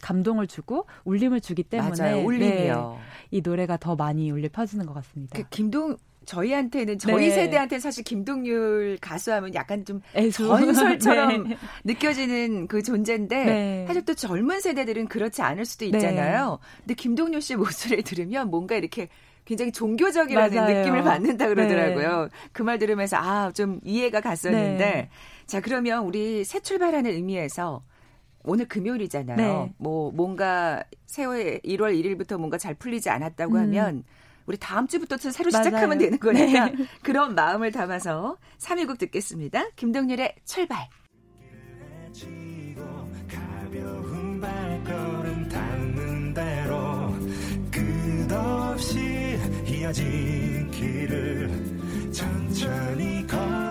감동을 0.00 0.46
주고 0.46 0.86
울림을 1.04 1.40
주기 1.40 1.62
때문에 1.62 1.96
맞아요. 1.98 2.24
울림이요. 2.24 2.96
네, 2.96 3.02
이 3.30 3.40
노래가 3.40 3.76
더 3.76 3.96
많이 3.96 4.30
울려 4.30 4.48
퍼지는 4.52 4.86
것 4.86 4.94
같습니다. 4.94 5.36
그 5.36 5.48
김동 5.48 5.96
저희한테는 6.24 6.98
저희 6.98 7.28
네. 7.28 7.30
세대한테는 7.30 7.80
사실 7.80 8.04
김동률 8.04 8.98
가수하면 9.00 9.54
약간 9.54 9.84
좀 9.84 10.00
애수. 10.14 10.46
전설처럼 10.46 11.48
네. 11.48 11.56
느껴지는 11.84 12.66
그 12.68 12.82
존재인데 12.82 13.44
네. 13.44 13.84
사실 13.86 14.04
또 14.04 14.14
젊은 14.14 14.60
세대들은 14.60 15.08
그렇지 15.08 15.42
않을 15.42 15.64
수도 15.64 15.84
있잖아요. 15.86 16.58
네. 16.60 16.68
근데 16.78 16.94
김동률 16.94 17.40
씨 17.40 17.56
목소리를 17.56 18.02
들으면 18.04 18.50
뭔가 18.50 18.74
이렇게 18.76 19.08
굉장히 19.44 19.72
종교적이라는 19.72 20.54
맞아요. 20.56 20.78
느낌을 20.78 21.02
받는다 21.02 21.48
그러더라고요. 21.48 22.22
네. 22.24 22.28
그말 22.52 22.78
들으면서 22.78 23.16
아 23.16 23.50
좀 23.52 23.80
이해가 23.84 24.20
갔었는데 24.20 24.78
네. 24.84 25.08
자 25.46 25.60
그러면 25.60 26.04
우리 26.04 26.44
새 26.44 26.60
출발하는 26.60 27.10
의미에서 27.10 27.82
오늘 28.44 28.66
금요일이잖아요. 28.66 29.36
네. 29.36 29.72
뭐 29.78 30.10
뭔가 30.12 30.82
새해 31.06 31.58
1월 31.64 31.92
1일부터 32.00 32.38
뭔가 32.38 32.56
잘 32.58 32.74
풀리지 32.74 33.10
않았다고 33.10 33.54
음. 33.54 33.60
하면 33.60 34.04
우리 34.46 34.56
다음 34.56 34.86
주부터 34.86 35.16
새로 35.16 35.50
맞아요. 35.52 35.64
시작하면 35.64 35.98
되는 35.98 36.18
거니까 36.18 36.66
네. 36.66 36.86
그런 37.02 37.34
마음을 37.34 37.72
담아서 37.72 38.38
3위곡 38.58 38.98
듣겠습니다. 38.98 39.70
김동률의 39.76 40.36
출발. 40.44 40.88
끝없이 47.70 48.98
이어진 49.66 50.70
길을 50.70 52.12
천천히 52.12 53.26
걸 53.26 53.61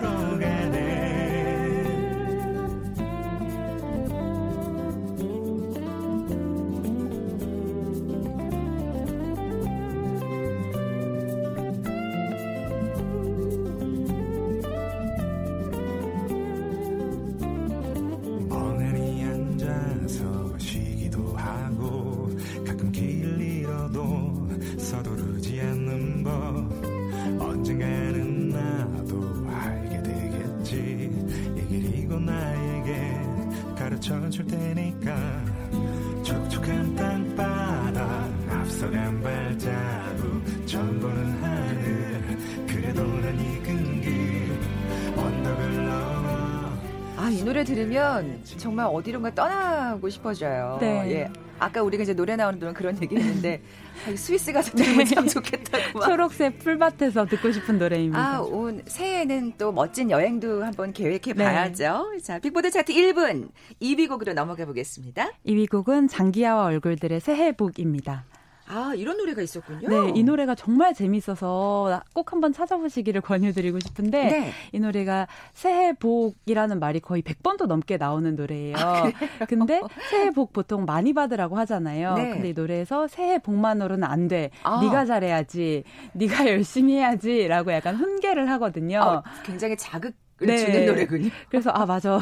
이 47.42 47.44
노래 47.44 47.64
들으면 47.64 48.40
정말 48.56 48.86
어디론가 48.86 49.34
떠나고 49.34 50.08
싶어져요. 50.08 50.78
네. 50.80 51.10
예. 51.10 51.32
아까 51.58 51.82
우리가 51.82 52.04
이제 52.04 52.14
노래 52.14 52.36
나오는 52.36 52.56
동안 52.60 52.72
그런 52.72 53.00
얘기 53.02 53.16
했는데 53.16 53.60
스위스 54.14 54.52
가서 54.52 54.70
들으면 54.70 55.04
참 55.06 55.26
좋겠다고. 55.26 56.02
초록색 56.02 56.60
풀밭에서 56.60 57.26
듣고 57.26 57.50
싶은 57.50 57.80
노래입니다. 57.80 58.36
아, 58.36 58.40
온 58.42 58.82
새해에는 58.86 59.54
또 59.58 59.72
멋진 59.72 60.12
여행도 60.12 60.64
한번 60.64 60.92
계획해 60.92 61.32
네. 61.34 61.44
봐야죠. 61.44 62.10
네. 62.12 62.22
자, 62.22 62.38
빅보드 62.38 62.70
차트 62.70 62.92
1분 62.92 63.48
2위 63.80 64.08
곡으로 64.08 64.34
넘어가 64.34 64.64
보겠습니다. 64.64 65.32
2위 65.44 65.68
곡은 65.68 66.06
장기하와 66.06 66.66
얼굴들의 66.66 67.18
새해복입니다. 67.18 68.24
아, 68.68 68.92
이런 68.96 69.16
노래가 69.16 69.42
있었군요. 69.42 69.88
네, 69.88 70.12
이 70.14 70.22
노래가 70.22 70.54
정말 70.54 70.94
재밌어서 70.94 72.02
꼭 72.14 72.32
한번 72.32 72.52
찾아보시기를 72.52 73.20
권유드리고 73.20 73.80
싶은데 73.80 74.24
네. 74.24 74.52
이 74.72 74.80
노래가 74.80 75.26
새해 75.52 75.92
복이라는 75.92 76.78
말이 76.78 77.00
거의 77.00 77.22
100번도 77.22 77.66
넘게 77.66 77.96
나오는 77.96 78.34
노래예요. 78.34 78.76
아, 78.76 79.12
근데 79.48 79.80
새해 80.10 80.30
복 80.30 80.52
보통 80.52 80.84
많이 80.84 81.12
받으라고 81.12 81.58
하잖아요. 81.58 82.14
네. 82.14 82.30
근데 82.30 82.50
이 82.50 82.52
노래에서 82.52 83.08
새해 83.08 83.38
복만으로는 83.38 84.04
안 84.04 84.28
돼. 84.28 84.50
아. 84.62 84.80
네가 84.80 85.04
잘해야지. 85.06 85.84
네가 86.12 86.46
열심히 86.48 86.94
해야지라고 86.94 87.72
약간 87.72 87.96
훈계를 87.96 88.48
하거든요. 88.50 89.00
아, 89.00 89.22
굉장히 89.44 89.76
자극 89.76 90.14
네. 90.46 90.56
주는 90.58 90.86
노래군요. 90.86 91.30
그래서 91.48 91.70
아 91.70 91.86
맞아 91.86 92.18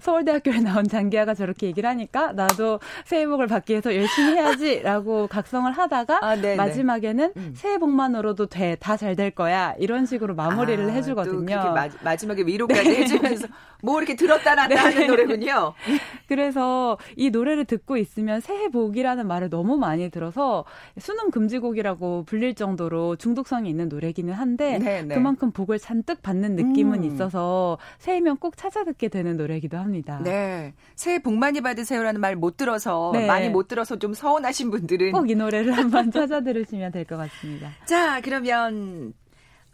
서울대학교에 0.00 0.60
나온 0.60 0.84
장기하가 0.88 1.34
저렇게 1.34 1.66
얘기를 1.66 1.88
하니까 1.88 2.32
나도 2.32 2.80
새해 3.04 3.26
복을 3.26 3.46
받기 3.46 3.72
위해서 3.72 3.94
열심히 3.94 4.34
해야지라고 4.34 5.26
각성을 5.30 5.70
하다가 5.70 6.18
아, 6.22 6.36
마지막에는 6.56 7.32
음. 7.36 7.52
새해 7.56 7.78
복만으로도 7.78 8.46
돼 8.46 8.76
다 8.76 8.96
잘 8.96 9.16
될 9.16 9.30
거야 9.30 9.74
이런 9.78 10.04
식으로 10.06 10.34
마무리를 10.34 10.90
아, 10.90 10.92
해 10.92 11.02
주거든요. 11.02 11.74
마, 12.02 12.16
지막에 12.16 12.42
위로까지 12.42 12.82
네. 12.88 12.96
해 13.00 13.04
주면서 13.06 13.46
뭐 13.82 13.98
이렇게 13.98 14.16
들었다 14.16 14.54
놨다 14.54 14.68
네. 14.68 14.74
하는 14.76 15.06
노래군요. 15.06 15.72
그래서 16.28 16.98
이 17.16 17.30
노래를 17.30 17.64
듣고 17.64 17.96
있으면 17.96 18.40
새해 18.40 18.68
복이라는 18.68 19.26
말을 19.26 19.48
너무 19.50 19.76
많이 19.76 20.10
들어서 20.10 20.64
수능 20.98 21.30
금지곡이라고 21.30 22.24
불릴 22.24 22.54
정도로 22.54 23.16
중독성이 23.16 23.70
있는 23.70 23.88
노래기는 23.88 24.32
한데 24.34 24.78
네, 24.78 25.02
네. 25.02 25.14
그만큼 25.14 25.50
복을 25.50 25.78
잔뜩 25.78 26.22
받는 26.22 26.56
느낌은 26.56 27.02
음. 27.02 27.04
있어서 27.04 27.55
새해면 27.98 28.36
꼭 28.38 28.56
찾아 28.56 28.84
듣게 28.84 29.08
되는 29.08 29.36
노래이기도 29.36 29.76
합니다. 29.76 30.20
네. 30.22 30.74
새해 30.94 31.18
복 31.18 31.34
많이 31.34 31.60
받으세요라는 31.60 32.20
말 32.20 32.36
못 32.36 32.56
들어서 32.56 33.10
네. 33.14 33.26
많이 33.26 33.48
못 33.48 33.66
들어서 33.68 33.98
좀 33.98 34.12
서운하신 34.14 34.70
분들은 34.70 35.12
꼭 35.12 35.28
이 35.30 35.34
노래를 35.34 35.72
한번 35.72 36.10
찾아 36.12 36.40
들으시면 36.42 36.92
될 36.92 37.04
것 37.04 37.16
같습니다. 37.16 37.70
자, 37.86 38.20
그러면 38.20 39.12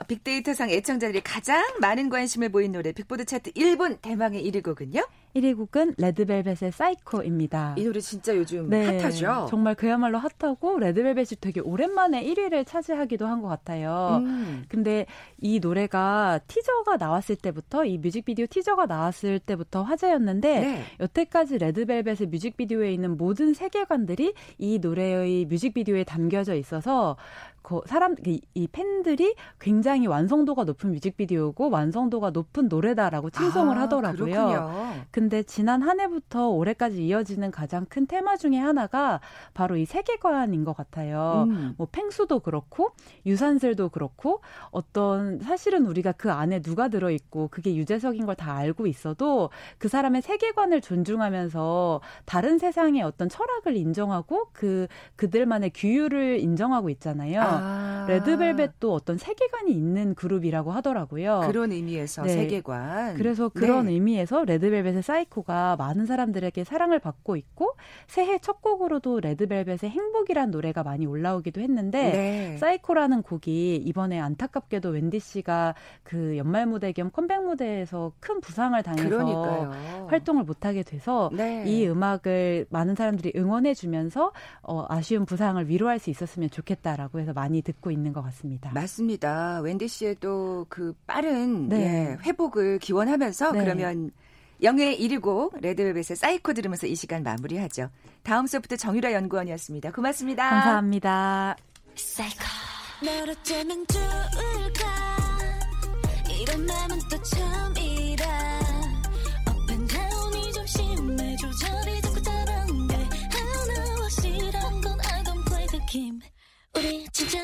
빅데이터상 0.08 0.70
애청자들이 0.70 1.20
가장 1.22 1.62
많은 1.80 2.08
관심을 2.08 2.48
보인 2.48 2.72
노래 2.72 2.92
빅보드 2.92 3.24
차트 3.24 3.52
1분 3.52 4.00
대망의 4.02 4.44
1위 4.50 4.62
곡은요? 4.64 5.00
1위 5.36 5.56
곡은 5.56 5.94
레드벨벳의 5.98 6.72
사이코입니다. 6.72 7.74
이 7.78 7.84
노래 7.84 8.00
진짜 8.00 8.36
요즘 8.36 8.68
네, 8.68 8.98
핫하죠? 8.98 9.46
정말 9.48 9.74
그야말로 9.74 10.18
핫하고 10.18 10.78
레드벨벳이 10.78 11.28
되게 11.40 11.60
오랜만에 11.60 12.22
1위를 12.24 12.66
차지하기도 12.66 13.26
한 13.26 13.42
것 13.42 13.48
같아요. 13.48 14.20
음. 14.22 14.64
근데 14.68 15.04
이 15.40 15.58
노래가 15.58 16.38
티저가 16.46 16.96
나왔을 16.96 17.34
때부터 17.34 17.84
이 17.84 17.98
뮤직비디오 17.98 18.46
티저가 18.46 18.86
나왔을 18.86 19.40
때부터 19.40 19.82
화제였는데 19.82 20.60
네. 20.60 20.84
여태까지 21.00 21.58
레드벨벳의 21.58 22.28
뮤직비디오에 22.30 22.92
있는 22.92 23.16
모든 23.16 23.52
세계관들이 23.52 24.34
이 24.58 24.78
노래의 24.78 25.46
뮤직비디오에 25.46 26.04
담겨져 26.04 26.54
있어서 26.54 27.16
그 27.62 27.80
사람 27.86 28.16
이 28.26 28.68
팬들이 28.72 29.34
굉장히 29.60 30.06
완성도가 30.06 30.64
높은 30.64 30.90
뮤직비디오고 30.92 31.70
완성도가 31.70 32.30
높은 32.30 32.68
노래다라고 32.68 33.30
칭송을 33.30 33.78
아, 33.78 33.82
하더라고요. 33.82 34.24
그렇군요. 34.26 34.94
근데 35.22 35.44
지난 35.44 35.82
한 35.82 36.00
해부터 36.00 36.48
올해까지 36.48 37.06
이어지는 37.06 37.52
가장 37.52 37.86
큰 37.88 38.08
테마 38.08 38.36
중에 38.36 38.56
하나가 38.58 39.20
바로 39.54 39.76
이 39.76 39.84
세계관인 39.84 40.64
것 40.64 40.76
같아요. 40.76 41.46
음. 41.48 41.74
뭐 41.78 41.86
팽수도 41.92 42.40
그렇고 42.40 42.90
유산슬도 43.24 43.90
그렇고 43.90 44.40
어떤 44.72 45.38
사실은 45.38 45.86
우리가 45.86 46.10
그 46.10 46.32
안에 46.32 46.60
누가 46.60 46.88
들어 46.88 47.08
있고 47.10 47.48
그게 47.52 47.76
유재석인 47.76 48.26
걸 48.26 48.32
다 48.32 48.56
알고 48.56 48.86
있어도 48.86 49.50
그 49.76 49.88
사람의 49.88 50.22
세계관을 50.22 50.80
존중하면서 50.80 52.00
다른 52.24 52.58
세상의 52.58 53.02
어떤 53.02 53.28
철학을 53.28 53.76
인정하고 53.76 54.48
그 54.52 54.86
그들만의 55.16 55.72
규율을 55.74 56.40
인정하고 56.40 56.88
있잖아요. 56.88 57.42
아. 57.42 58.06
레드벨벳도 58.08 58.92
어떤 58.92 59.18
세계관이 59.18 59.70
있는 59.70 60.14
그룹이라고 60.14 60.72
하더라고요. 60.72 61.42
그런 61.46 61.72
의미에서 61.72 62.22
네. 62.22 62.32
세계관. 62.32 63.14
그래서 63.16 63.50
그런 63.50 63.84
네. 63.86 63.92
의미에서 63.92 64.44
레드벨벳의 64.46 65.02
사이코가 65.12 65.76
많은 65.76 66.06
사람들에게 66.06 66.64
사랑을 66.64 66.98
받고 66.98 67.36
있고 67.36 67.74
새해 68.06 68.38
첫 68.38 68.60
곡으로도 68.60 69.20
레드벨벳의 69.20 69.90
행복이란 69.90 70.50
노래가 70.50 70.82
많이 70.82 71.06
올라오기도 71.06 71.60
했는데 71.60 72.12
네. 72.12 72.56
사이코라는 72.58 73.22
곡이 73.22 73.76
이번에 73.76 74.18
안타깝게도 74.18 74.90
웬디 74.90 75.20
씨가 75.20 75.74
그 76.02 76.36
연말 76.36 76.66
무대 76.66 76.92
겸 76.92 77.10
컴백 77.10 77.44
무대에서 77.44 78.12
큰 78.20 78.40
부상을 78.40 78.82
당해서 78.82 79.08
그러니까요. 79.08 80.06
활동을 80.08 80.44
못 80.44 80.64
하게 80.64 80.82
돼서 80.82 81.30
네. 81.32 81.64
이 81.66 81.86
음악을 81.86 82.66
많은 82.70 82.94
사람들이 82.94 83.32
응원해 83.36 83.74
주면서 83.74 84.32
어, 84.62 84.86
아쉬운 84.88 85.26
부상을 85.26 85.68
위로할 85.68 85.98
수 85.98 86.10
있었으면 86.10 86.50
좋겠다라고 86.50 87.20
해서 87.20 87.32
많이 87.32 87.62
듣고 87.62 87.90
있는 87.90 88.12
것 88.12 88.22
같습니다. 88.22 88.70
맞습니다. 88.72 89.60
웬디 89.60 89.88
씨의 89.88 90.16
또 90.16 90.66
그 90.68 90.94
빠른 91.06 91.68
네. 91.68 91.76
예, 91.82 92.18
회복을 92.24 92.78
기원하면서 92.78 93.52
네. 93.52 93.60
그러면 93.60 94.10
영예 94.62 94.96
1위곡 94.96 95.60
레드벨벳의 95.60 96.16
사이코 96.16 96.52
들으면서 96.52 96.86
이 96.86 96.94
시간 96.94 97.22
마무리하죠. 97.22 97.90
다음소프트 98.22 98.76
정유라 98.76 99.12
연구원이었습니다. 99.12 99.90
고맙습니다. 99.90 100.48
감사합니다. 100.48 101.56
사이코. 101.96 102.44
이런 106.40 106.66
마음은 106.66 106.98
또 107.10 107.22
처음이라 107.22 108.60
up 109.48 109.69
and 109.69 110.00
down이 110.00 110.52
좀 110.52 110.66
심해 110.66 111.36
조절이 111.36 112.00
자꾸 112.02 112.22
안돼 112.22 112.94
하나 112.96 114.08
확실한 114.08 114.80
건 114.80 115.00
I 115.00 115.22
don't 115.22 115.44
play 115.46 115.66
the 115.68 115.86
game 115.90 116.20
우리 116.74 117.06
진짜 117.12 117.38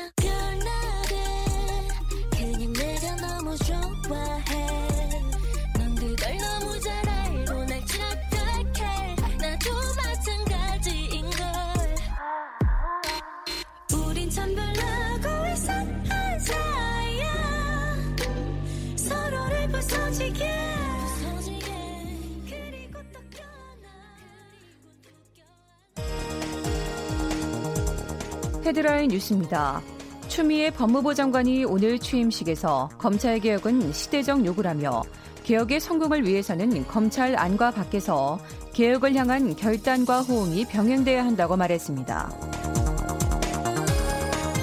헤드라인 28.65 29.09
뉴스입니다. 29.09 29.81
추미애 30.27 30.69
법무부 30.71 31.15
장관이 31.15 31.65
오늘 31.65 31.97
취임식에서 31.99 32.89
검찰 32.97 33.39
개혁은 33.39 33.91
시대적 33.91 34.45
요구라며 34.45 35.01
개혁의 35.43 35.79
성공을 35.79 36.25
위해서는 36.25 36.87
검찰 36.87 37.35
안과 37.37 37.71
밖에서 37.71 38.39
개혁을 38.73 39.15
향한 39.15 39.55
결단과 39.55 40.21
호응이 40.21 40.65
병행돼야 40.65 41.25
한다고 41.25 41.57
말했습니다. 41.57 42.48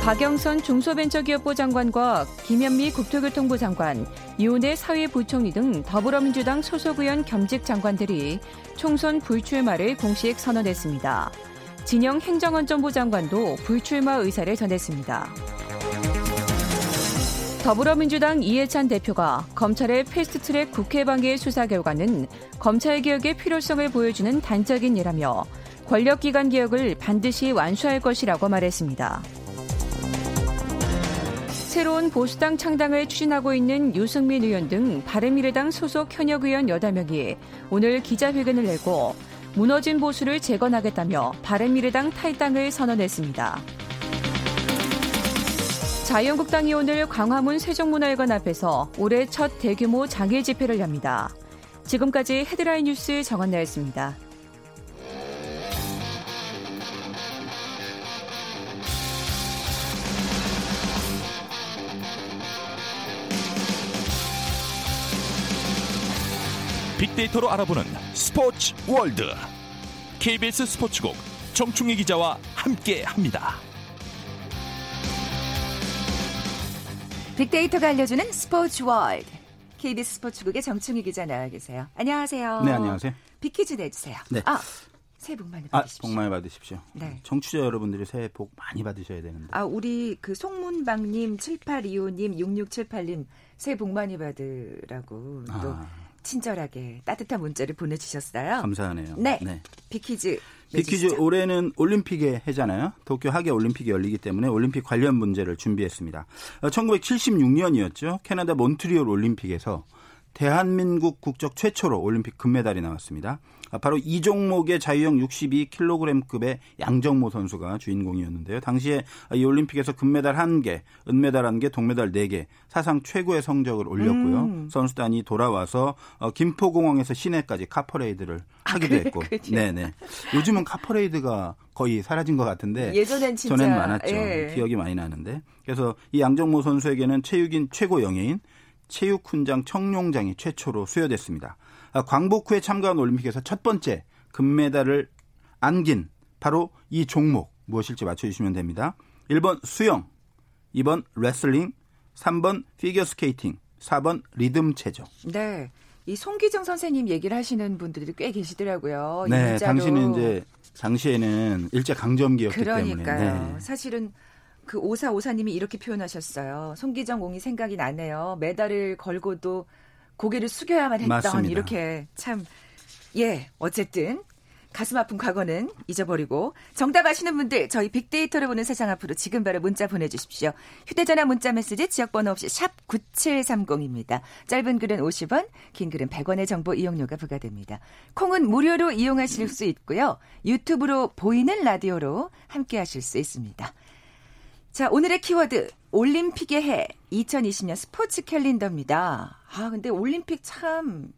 박영선 0.07 0.63
중소벤처기업부 0.63 1.57
장관과 1.57 2.27
김현미 2.45 2.93
국토교통부 2.93 3.59
장관, 3.59 4.07
이혼의 4.39 4.77
사회부총리 4.77 5.51
등 5.51 5.83
더불어민주당 5.83 6.63
소속 6.63 7.01
의원 7.01 7.25
겸직 7.25 7.65
장관들이 7.65 8.39
총선 8.77 9.19
불출마를 9.19 9.97
공식 9.97 10.39
선언했습니다. 10.39 11.33
진영 11.85 12.21
행정안전부 12.21 12.93
장관도 12.93 13.57
불출마 13.65 14.15
의사를 14.19 14.55
전했습니다. 14.55 15.29
더불어민주당 17.65 18.45
이해찬 18.45 18.87
대표가 18.87 19.45
검찰의 19.57 20.05
패스트트랙 20.05 20.71
국회 20.71 21.03
방해 21.03 21.37
수사 21.37 21.67
결과는 21.67 22.29
검찰 22.61 23.03
개혁의 23.03 23.39
필요성을 23.39 23.89
보여주는 23.89 24.41
단적인 24.41 24.99
예라며 24.99 25.45
권력기관 25.89 26.51
개혁을 26.51 26.95
반드시 26.95 27.51
완수할 27.51 27.99
것이라고 27.99 28.49
말했습니다. 28.49 29.46
새로운 31.77 32.09
보수당 32.09 32.57
창당을 32.57 33.07
추진하고 33.07 33.53
있는 33.53 33.95
유승민 33.95 34.43
의원 34.43 34.67
등 34.67 35.03
바른미래당 35.05 35.71
소속 35.71 36.09
현역 36.11 36.45
의원 36.45 36.69
8명이 36.69 37.37
오늘 37.69 38.03
기자회견을 38.03 38.65
내고 38.65 39.15
무너진 39.55 40.01
보수를 40.01 40.41
재건하겠다며 40.41 41.33
바른미래당 41.43 42.13
탈당을 42.13 42.71
선언했습니다. 42.71 43.61
자유한국당이 46.07 46.73
오늘 46.73 47.07
광화문 47.07 47.59
세종문화회관 47.59 48.33
앞에서 48.33 48.91
올해 48.97 49.27
첫 49.27 49.59
대규모 49.59 50.07
장애 50.07 50.41
집회를 50.41 50.81
엽니다. 50.81 51.29
지금까지 51.85 52.47
헤드라인 52.51 52.87
뉴스 52.87 53.23
정한나였습니다. 53.23 54.26
빅데이터로 67.17 67.51
알아보는 67.51 67.83
스포츠 68.13 68.75
월드 68.87 69.23
KBS 70.19 70.67
스포츠국 70.67 71.15
정충희 71.55 71.97
기자와 71.97 72.39
함께합니다. 72.55 73.55
빅데이터가 77.39 77.89
알려주는 77.89 78.31
스포츠 78.33 78.83
월드 78.83 79.25
KBS 79.79 80.17
스포츠국의 80.17 80.61
정충희 80.61 81.03
기자 81.03 81.25
나와 81.25 81.49
계세요. 81.49 81.87
안녕하세요. 81.95 82.63
네, 82.65 82.73
안녕하세요. 82.73 83.15
빅퀴즈 83.41 83.75
내주세요. 83.75 84.17
네. 84.31 84.43
아, 84.45 84.61
새해 85.17 85.37
복 85.37 85.49
많이 85.49 85.67
받으십시오. 85.69 85.99
아, 85.99 86.11
복 86.11 86.15
많이 86.15 86.29
받으십시오. 86.29 86.79
네. 86.93 87.21
청취자 87.23 87.61
여러분들이 87.61 88.05
새해 88.05 88.29
복 88.29 88.53
많이 88.57 88.83
받으셔야 88.83 89.23
되는데. 89.23 89.49
아, 89.53 89.65
우리 89.65 90.19
그 90.21 90.35
송문방님, 90.35 91.39
7825님, 91.39 92.39
6678님 92.39 93.25
새해 93.57 93.75
복 93.75 93.91
많이 93.91 94.19
받으라고 94.19 95.45
아. 95.49 95.87
또 96.27 96.31
친절하게 96.31 97.03
따뜻한 97.05 97.41
문자를 97.41 97.75
보내주셨어요. 97.77 98.61
감사하네요. 98.61 99.15
네. 99.17 99.39
네. 99.41 99.63
비퀴즈. 99.89 100.41
비퀴즈 100.75 101.15
올해는 101.19 101.73
올림픽의 101.77 102.43
해잖아요. 102.47 102.93
도쿄 103.05 103.31
하계 103.31 103.51
올림픽이 103.51 103.91
열리기 103.91 104.19
때문에 104.19 104.49
올림픽 104.49 104.83
관련 104.83 105.15
문제를 105.15 105.57
준비했습니다. 105.57 106.27
1976년이었죠. 106.63 108.15
어, 108.15 108.21
캐나다 108.25 108.55
몬트리올 108.55 109.09
올림픽에서 109.09 109.85
대한민국 110.37 111.23
국적 111.23 111.57
최초로 111.57 111.99
올림픽 111.99 112.37
금메달이 112.37 112.83
나왔습니다. 112.83 113.41
아, 113.71 113.79
바로 113.79 113.97
이 113.97 114.21
종목의 114.21 114.79
자유형 114.79 115.17
62kg급의 115.17 116.59
양정모 116.79 117.31
선수가 117.31 117.79
주인공이었는데요. 117.79 118.61
당시에 118.61 119.03
이 119.33 119.43
올림픽에서 119.43 119.93
금메달 119.93 120.35
1개, 120.35 120.83
은메달 121.09 121.43
1개, 121.45 121.73
동메달 121.73 122.13
4개 122.13 122.45
사상 122.69 123.03
최고의 123.03 123.41
성적을 123.41 123.89
올렸고요. 123.89 124.41
음. 124.43 124.69
선수단이 124.71 125.23
돌아와서 125.23 125.95
어, 126.19 126.31
김포공항에서 126.31 127.15
시내까지 127.15 127.65
카퍼레이드를 127.71 128.41
아, 128.65 128.73
하기도 128.75 128.95
아, 128.95 128.99
했고. 128.99 129.23
네네. 129.51 129.93
요즘은 130.35 130.65
카퍼레이드가 130.65 131.55
거의 131.73 132.03
사라진 132.03 132.37
것 132.37 132.45
같은데 132.45 132.95
예전엔 132.95 133.37
진짜 133.37 133.57
전엔 133.57 133.75
많았죠. 133.75 134.15
예. 134.15 134.53
기억이 134.55 134.77
많이 134.77 134.95
나는데. 134.95 135.41
그래서 135.65 135.95
이 136.13 136.21
양정모 136.21 136.61
선수에게는 136.61 137.23
체육인 137.23 137.69
최고 137.73 138.03
영예인 138.03 138.41
체육훈장 138.89 139.65
청룡장이 139.65 140.37
최초로 140.37 140.87
수여됐습니다. 140.87 141.57
아, 141.93 142.03
광복 142.03 142.51
후에 142.51 142.61
참가한 142.61 142.99
올림픽에서 142.99 143.41
첫 143.41 143.63
번째 143.63 144.05
금메달을 144.33 145.09
안긴 145.61 146.09
바로 146.41 146.71
이 146.91 147.07
종목 147.07 147.53
무엇일지 147.65 148.05
맞춰주시면 148.05 148.53
됩니다. 148.53 148.97
1번 149.31 149.65
수영, 149.65 150.09
2번 150.75 151.05
레슬링, 151.17 151.73
3번 152.15 152.65
피겨스케이팅, 152.77 153.59
4번 153.81 154.23
리듬체조. 154.35 155.05
네. 155.33 155.71
이 156.09 156.15
손기정 156.15 156.63
선생님 156.63 157.09
얘기를 157.09 157.37
하시는 157.37 157.79
분들이 157.79 158.13
꽤 158.17 158.31
계시더라고요. 158.31 159.27
네, 159.29 159.57
당시는 159.59 160.13
이제 160.13 160.45
당시에는 160.79 161.71
일제 161.73 161.95
강점기였기 161.95 162.57
그러니까요. 162.57 163.19
때문에. 163.19 163.53
네. 163.55 163.61
사실은 163.61 164.13
그 164.67 164.79
오사 164.79 165.13
오사님이 165.13 165.53
이렇게 165.53 165.79
표현하셨어요. 165.79 166.75
손기정 166.77 167.21
공이 167.21 167.41
생각이 167.41 167.77
나네요. 167.77 168.37
메달을 168.41 168.97
걸고도 168.97 169.67
고개를 170.17 170.49
숙여야만 170.49 171.01
했던 171.01 171.09
맞습니다. 171.09 171.51
이렇게 171.51 172.07
참 172.15 172.45
예, 173.17 173.49
어쨌든 173.59 174.23
가슴 174.73 174.99
아픈 174.99 175.17
과거는 175.17 175.71
잊어버리고 175.87 176.53
정답 176.75 177.07
아시는 177.07 177.35
분들 177.39 177.71
저희 177.71 177.89
빅데이터를 177.89 178.47
보는 178.47 178.63
세상 178.63 178.91
앞으로 178.91 179.15
지금 179.15 179.43
바로 179.43 179.59
문자 179.59 179.87
보내주십시오. 179.87 180.53
휴대전화 180.87 181.25
문자 181.25 181.51
메시지 181.51 181.89
지역번호 181.89 182.31
없이 182.31 182.51
샵 182.51 182.73
9730입니다. 182.87 184.21
짧은 184.49 184.79
글은 184.79 184.99
50원, 184.99 185.49
긴 185.73 185.89
글은 185.89 186.09
100원의 186.09 186.47
정보 186.47 186.75
이용료가 186.75 187.17
부과됩니다. 187.17 187.81
콩은 188.13 188.47
무료로 188.51 188.91
이용하실 188.93 189.49
수 189.49 189.65
있고요. 189.65 190.19
유튜브로 190.45 191.13
보이는 191.17 191.65
라디오로 191.65 192.29
함께 192.47 192.77
하실 192.77 193.01
수 193.01 193.17
있습니다. 193.17 193.73
자, 194.77 194.91
오늘의 194.91 195.23
키워드 195.23 195.69
올림픽의 195.91 196.63
해 196.63 196.87
2020년 197.11 197.75
스포츠 197.77 198.21
캘린더입니다. 198.21 199.39
아, 199.57 199.71
근데 199.71 199.89
올림픽 199.89 200.41
참 200.43 201.15